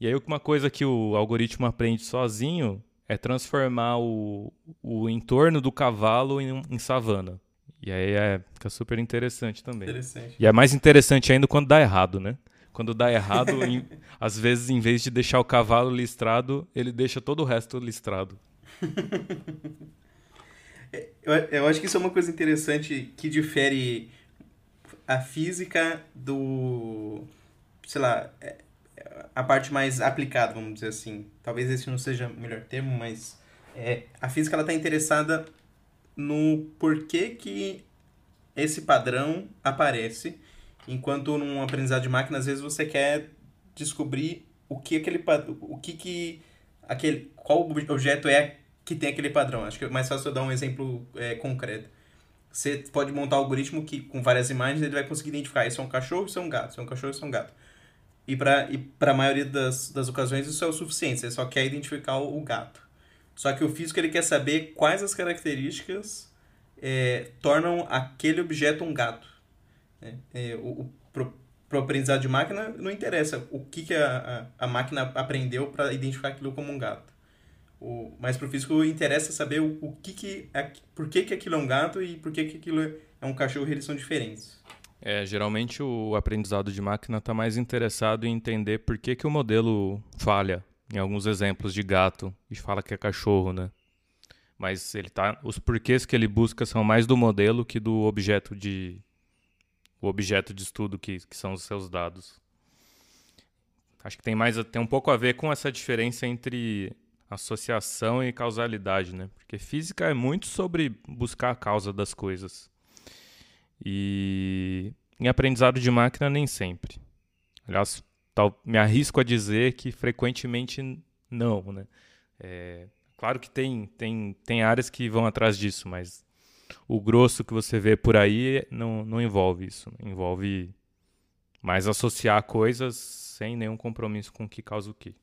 E 0.00 0.06
aí 0.06 0.14
uma 0.26 0.40
coisa 0.40 0.70
que 0.70 0.84
o 0.84 1.14
algoritmo 1.14 1.66
aprende 1.66 2.04
sozinho 2.04 2.82
é 3.06 3.18
transformar 3.18 3.98
o, 3.98 4.52
o 4.82 5.10
entorno 5.10 5.60
do 5.60 5.70
cavalo 5.70 6.40
em, 6.40 6.62
em 6.70 6.78
savana. 6.78 7.40
E 7.82 7.92
aí 7.92 8.12
é, 8.12 8.40
fica 8.54 8.70
super 8.70 8.98
interessante 8.98 9.62
também. 9.62 9.88
Interessante. 9.88 10.36
E 10.38 10.46
é 10.46 10.52
mais 10.52 10.72
interessante 10.72 11.32
ainda 11.32 11.46
quando 11.46 11.66
dá 11.66 11.80
errado, 11.80 12.18
né? 12.18 12.38
Quando 12.72 12.94
dá 12.94 13.12
errado, 13.12 13.52
em, 13.64 13.84
às 14.18 14.38
vezes, 14.38 14.70
em 14.70 14.80
vez 14.80 15.02
de 15.02 15.10
deixar 15.10 15.40
o 15.40 15.44
cavalo 15.44 15.90
listrado, 15.90 16.66
ele 16.74 16.92
deixa 16.92 17.20
todo 17.20 17.40
o 17.40 17.44
resto 17.44 17.78
listrado. 17.78 18.38
Eu, 21.22 21.34
eu 21.34 21.66
acho 21.68 21.78
que 21.78 21.86
isso 21.86 21.96
é 21.96 22.00
uma 22.00 22.10
coisa 22.10 22.30
interessante 22.30 23.12
que 23.16 23.28
difere 23.28 24.10
a 25.06 25.20
física 25.20 26.02
do 26.12 27.22
sei 27.86 28.00
lá, 28.00 28.32
é, 28.40 28.56
a 29.34 29.42
parte 29.42 29.72
mais 29.72 30.00
aplicada, 30.00 30.54
vamos 30.54 30.74
dizer 30.74 30.88
assim. 30.88 31.26
Talvez 31.42 31.70
esse 31.70 31.88
não 31.88 31.98
seja 31.98 32.28
o 32.28 32.40
melhor 32.40 32.62
termo, 32.62 32.96
mas 32.96 33.38
é, 33.74 34.04
a 34.20 34.28
física 34.28 34.56
ela 34.56 34.62
está 34.62 34.72
interessada 34.72 35.46
no 36.16 36.70
porquê 36.78 37.30
que 37.30 37.84
esse 38.54 38.82
padrão 38.82 39.48
aparece, 39.62 40.38
enquanto 40.86 41.38
num 41.38 41.62
aprendizado 41.62 42.02
de 42.02 42.08
máquina, 42.08 42.38
às 42.38 42.46
vezes 42.46 42.60
você 42.60 42.84
quer 42.84 43.30
descobrir 43.74 44.46
o 44.68 44.78
que 44.78 44.96
aquele 44.96 45.22
o 45.60 45.78
que 45.78 45.92
que 45.94 46.42
aquele 46.82 47.32
qual 47.36 47.68
objeto 47.70 48.28
é 48.28 48.56
que 48.84 48.94
tem 48.94 49.10
aquele 49.10 49.30
padrão. 49.30 49.64
Acho 49.64 49.78
que 49.78 49.84
é 49.84 49.88
mais 49.88 50.08
fácil 50.08 50.28
eu 50.28 50.34
dar 50.34 50.42
um 50.42 50.52
exemplo 50.52 51.06
é, 51.16 51.34
concreto. 51.36 51.88
Você 52.50 52.78
pode 52.92 53.12
montar 53.12 53.36
um 53.36 53.40
algoritmo 53.40 53.84
que 53.84 54.00
com 54.00 54.22
várias 54.22 54.50
imagens 54.50 54.82
ele 54.82 54.92
vai 54.92 55.06
conseguir 55.06 55.30
identificar 55.30 55.66
isso 55.66 55.80
é 55.80 55.84
um 55.84 55.88
cachorro, 55.88 56.26
isso 56.26 56.38
é 56.38 56.42
um 56.42 56.48
gato, 56.48 56.72
isso 56.72 56.80
é 56.80 56.82
um 56.82 56.86
cachorro, 56.86 57.12
isso 57.12 57.24
é 57.24 57.28
um 57.28 57.30
gato. 57.30 57.54
E 58.30 58.36
para 58.36 58.70
e 58.70 59.12
maioria 59.12 59.44
das, 59.44 59.90
das 59.90 60.08
ocasiões 60.08 60.46
isso 60.46 60.64
é 60.64 60.68
o 60.68 60.72
suficiente, 60.72 61.18
você 61.18 61.32
só 61.32 61.46
quer 61.46 61.64
identificar 61.66 62.16
o, 62.18 62.38
o 62.38 62.44
gato. 62.44 62.80
Só 63.34 63.52
que 63.52 63.64
o 63.64 63.68
físico 63.68 63.98
ele 63.98 64.08
quer 64.08 64.22
saber 64.22 64.72
quais 64.76 65.02
as 65.02 65.12
características 65.16 66.32
é, 66.80 67.32
tornam 67.42 67.88
aquele 67.90 68.40
objeto 68.40 68.84
um 68.84 68.94
gato. 68.94 69.26
É, 70.00 70.14
é, 70.32 70.54
o, 70.54 70.88
o 71.72 71.76
aprendizado 71.76 72.20
de 72.20 72.28
máquina 72.28 72.68
não 72.68 72.88
interessa 72.88 73.48
o 73.50 73.64
que, 73.64 73.82
que 73.82 73.94
a, 73.94 74.46
a, 74.58 74.64
a 74.64 74.68
máquina 74.68 75.02
aprendeu 75.16 75.66
para 75.66 75.92
identificar 75.92 76.28
aquilo 76.28 76.52
como 76.52 76.70
um 76.70 76.78
gato. 76.78 77.12
O, 77.80 78.16
mas 78.20 78.36
para 78.36 78.46
o 78.46 78.50
físico 78.50 78.84
interessa 78.84 79.32
saber 79.32 79.60
o, 79.60 79.76
o 79.80 79.96
que 79.96 80.12
que, 80.12 80.50
por 80.94 81.08
que, 81.08 81.24
que 81.24 81.34
aquilo 81.34 81.56
é 81.56 81.58
um 81.58 81.66
gato 81.66 82.00
e 82.00 82.16
por 82.16 82.30
que, 82.30 82.44
que 82.44 82.58
aquilo 82.58 82.80
é 83.20 83.26
um 83.26 83.34
cachorro 83.34 83.68
eles 83.68 83.84
são 83.84 83.96
diferentes. 83.96 84.60
É, 85.02 85.24
geralmente 85.24 85.82
o 85.82 86.14
aprendizado 86.14 86.70
de 86.70 86.80
máquina 86.80 87.18
está 87.18 87.32
mais 87.32 87.56
interessado 87.56 88.26
em 88.26 88.34
entender 88.34 88.80
por 88.80 88.98
que, 88.98 89.16
que 89.16 89.26
o 89.26 89.30
modelo 89.30 90.02
falha 90.18 90.64
em 90.92 90.98
alguns 90.98 91.24
exemplos 91.26 91.72
de 91.72 91.82
gato 91.82 92.34
e 92.50 92.54
fala 92.54 92.82
que 92.82 92.92
é 92.92 92.98
cachorro, 92.98 93.52
né? 93.52 93.70
Mas 94.58 94.94
ele 94.94 95.08
tá, 95.08 95.40
os 95.42 95.58
porquês 95.58 96.04
que 96.04 96.14
ele 96.14 96.28
busca 96.28 96.66
são 96.66 96.84
mais 96.84 97.06
do 97.06 97.16
modelo 97.16 97.64
que 97.64 97.80
do 97.80 98.02
objeto 98.02 98.54
de 98.54 99.00
o 100.02 100.08
objeto 100.08 100.52
de 100.52 100.62
estudo 100.62 100.98
que, 100.98 101.18
que 101.26 101.36
são 101.36 101.54
os 101.54 101.62
seus 101.62 101.88
dados. 101.88 102.38
Acho 104.04 104.16
que 104.16 104.22
tem 104.22 104.34
mais 104.34 104.56
tem 104.64 104.80
um 104.80 104.86
pouco 104.86 105.10
a 105.10 105.16
ver 105.16 105.34
com 105.34 105.50
essa 105.52 105.72
diferença 105.72 106.26
entre 106.26 106.92
associação 107.28 108.22
e 108.24 108.32
causalidade, 108.32 109.14
né? 109.14 109.30
Porque 109.34 109.58
física 109.58 110.06
é 110.06 110.14
muito 110.14 110.46
sobre 110.46 110.90
buscar 111.08 111.52
a 111.52 111.56
causa 111.56 111.92
das 111.92 112.12
coisas. 112.12 112.69
E 113.84 114.92
em 115.18 115.28
aprendizado 115.28 115.80
de 115.80 115.90
máquina, 115.90 116.30
nem 116.30 116.46
sempre. 116.46 117.00
Aliás, 117.66 118.02
tal, 118.34 118.60
me 118.64 118.78
arrisco 118.78 119.20
a 119.20 119.24
dizer 119.24 119.74
que 119.74 119.92
frequentemente 119.92 120.82
não, 121.30 121.72
né? 121.72 121.86
É, 122.38 122.88
claro 123.16 123.38
que 123.38 123.50
tem, 123.50 123.86
tem, 123.98 124.34
tem 124.44 124.62
áreas 124.62 124.88
que 124.88 125.08
vão 125.08 125.26
atrás 125.26 125.58
disso, 125.58 125.88
mas 125.88 126.24
o 126.88 127.00
grosso 127.00 127.44
que 127.44 127.52
você 127.52 127.78
vê 127.78 127.96
por 127.96 128.16
aí 128.16 128.66
não, 128.70 129.04
não 129.04 129.20
envolve 129.20 129.66
isso. 129.66 129.92
Envolve 130.02 130.74
mais 131.60 131.86
associar 131.86 132.42
coisas 132.42 132.96
sem 132.96 133.56
nenhum 133.56 133.76
compromisso 133.76 134.32
com 134.32 134.44
o 134.44 134.48
que 134.48 134.62
causa 134.62 134.90
o 134.90 134.94
que. 134.94 135.14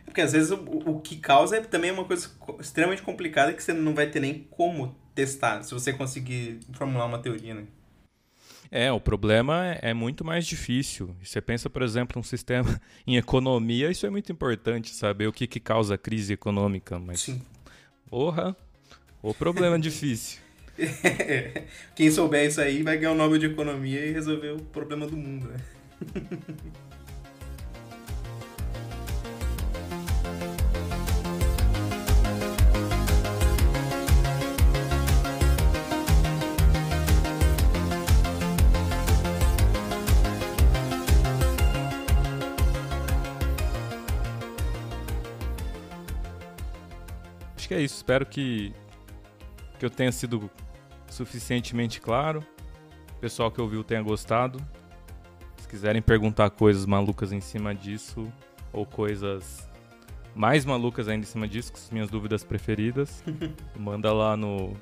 É 0.00 0.04
porque 0.04 0.20
às 0.20 0.32
vezes 0.32 0.50
o, 0.50 0.56
o 0.56 1.00
que 1.00 1.16
causa 1.16 1.56
é 1.56 1.60
também 1.60 1.90
uma 1.90 2.04
coisa 2.04 2.30
extremamente 2.60 3.02
complicada 3.02 3.52
que 3.52 3.62
você 3.62 3.72
não 3.72 3.94
vai 3.94 4.10
ter 4.10 4.20
nem 4.20 4.44
como 4.50 4.94
testar 5.14 5.62
se 5.62 5.72
você 5.72 5.92
conseguir 5.92 6.60
formular 6.72 7.06
uma 7.06 7.18
teoria, 7.18 7.54
né? 7.54 7.66
É, 8.70 8.92
o 8.92 9.00
problema 9.00 9.66
é, 9.66 9.90
é 9.90 9.94
muito 9.94 10.24
mais 10.24 10.46
difícil. 10.46 11.14
Você 11.22 11.40
pensa, 11.40 11.70
por 11.70 11.82
exemplo, 11.82 12.20
um 12.20 12.22
sistema 12.22 12.80
em 13.06 13.16
economia, 13.16 13.90
isso 13.90 14.06
é 14.06 14.10
muito 14.10 14.30
importante, 14.30 14.94
saber 14.94 15.26
o 15.26 15.32
que, 15.32 15.46
que 15.46 15.58
causa 15.58 15.94
a 15.94 15.98
crise 15.98 16.32
econômica. 16.32 16.98
Mas, 16.98 17.22
Sim. 17.22 17.42
porra, 18.10 18.56
o 19.22 19.32
problema 19.32 19.76
é 19.76 19.78
difícil. 19.78 20.40
Quem 21.94 22.10
souber 22.10 22.46
isso 22.46 22.60
aí 22.60 22.82
vai 22.82 22.96
ganhar 22.96 23.12
o 23.12 23.16
Nobel 23.16 23.38
de 23.38 23.46
Economia 23.46 24.04
e 24.04 24.12
resolver 24.12 24.50
o 24.50 24.58
problema 24.58 25.06
do 25.06 25.16
mundo, 25.16 25.48
né? 25.48 25.56
Acho 47.68 47.68
que 47.68 47.74
é 47.74 47.80
isso. 47.80 47.96
Espero 47.96 48.24
que, 48.24 48.72
que 49.78 49.84
eu 49.84 49.90
tenha 49.90 50.10
sido 50.10 50.50
suficientemente 51.08 52.00
claro. 52.00 52.44
O 53.16 53.20
pessoal 53.20 53.50
que 53.50 53.60
ouviu 53.60 53.84
tenha 53.84 54.00
gostado. 54.02 54.60
Se 55.58 55.68
quiserem 55.68 56.00
perguntar 56.00 56.50
coisas 56.50 56.86
malucas 56.86 57.32
em 57.32 57.40
cima 57.40 57.74
disso, 57.74 58.32
ou 58.72 58.86
coisas 58.86 59.68
mais 60.34 60.64
malucas 60.64 61.08
ainda 61.08 61.24
em 61.24 61.28
cima 61.28 61.46
disso, 61.46 61.72
com 61.72 61.78
as 61.78 61.90
minhas 61.90 62.08
dúvidas 62.08 62.44
preferidas, 62.44 63.22
manda 63.76 64.12
lá 64.12 64.36
no, 64.36 64.72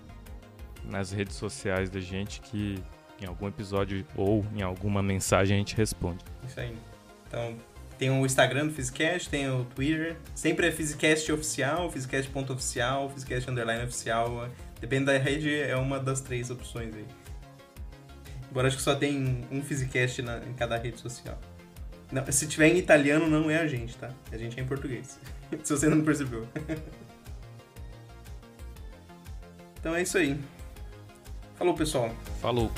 nas 0.84 1.10
redes 1.10 1.34
sociais 1.34 1.90
da 1.90 1.98
gente 1.98 2.40
que 2.40 2.82
em 3.20 3.26
algum 3.26 3.48
episódio 3.48 4.06
ou 4.14 4.44
em 4.54 4.62
alguma 4.62 5.02
mensagem 5.02 5.56
a 5.56 5.58
gente 5.58 5.74
responde. 5.74 6.22
Isso 6.46 6.60
aí. 6.60 6.76
Então, 7.26 7.56
tem 7.98 8.10
o 8.10 8.26
Instagram 8.26 8.66
do 8.66 8.74
Physicast, 8.74 9.30
tem 9.30 9.50
o 9.50 9.64
Twitter. 9.64 10.16
Sempre 10.34 10.66
é 10.66 10.72
Physicast 10.72 11.30
oficial, 11.32 11.90
Physicast.oficial, 11.90 13.08
Physicast 13.10 13.50
underline 13.50 13.84
oficial. 13.84 14.48
Depende 14.80 15.06
da 15.06 15.16
rede, 15.16 15.54
é 15.54 15.76
uma 15.76 15.98
das 15.98 16.20
três 16.20 16.50
opções 16.50 16.94
aí. 16.94 17.06
Embora 18.50 18.68
acho 18.68 18.76
que 18.76 18.82
só 18.82 18.94
tem 18.94 19.46
um 19.50 19.62
Physicast 19.62 20.20
na, 20.22 20.38
em 20.38 20.52
cada 20.52 20.76
rede 20.76 21.00
social. 21.00 21.38
Não, 22.12 22.24
se 22.30 22.46
tiver 22.46 22.68
em 22.68 22.76
italiano, 22.76 23.26
não 23.26 23.50
é 23.50 23.58
a 23.58 23.66
gente, 23.66 23.96
tá? 23.96 24.10
A 24.30 24.36
gente 24.36 24.58
é 24.58 24.62
em 24.62 24.66
português. 24.66 25.18
se 25.62 25.72
você 25.72 25.88
não 25.88 26.02
percebeu. 26.02 26.46
então 29.80 29.94
é 29.94 30.02
isso 30.02 30.18
aí. 30.18 30.38
Falou, 31.56 31.74
pessoal. 31.74 32.14
Falou. 32.40 32.70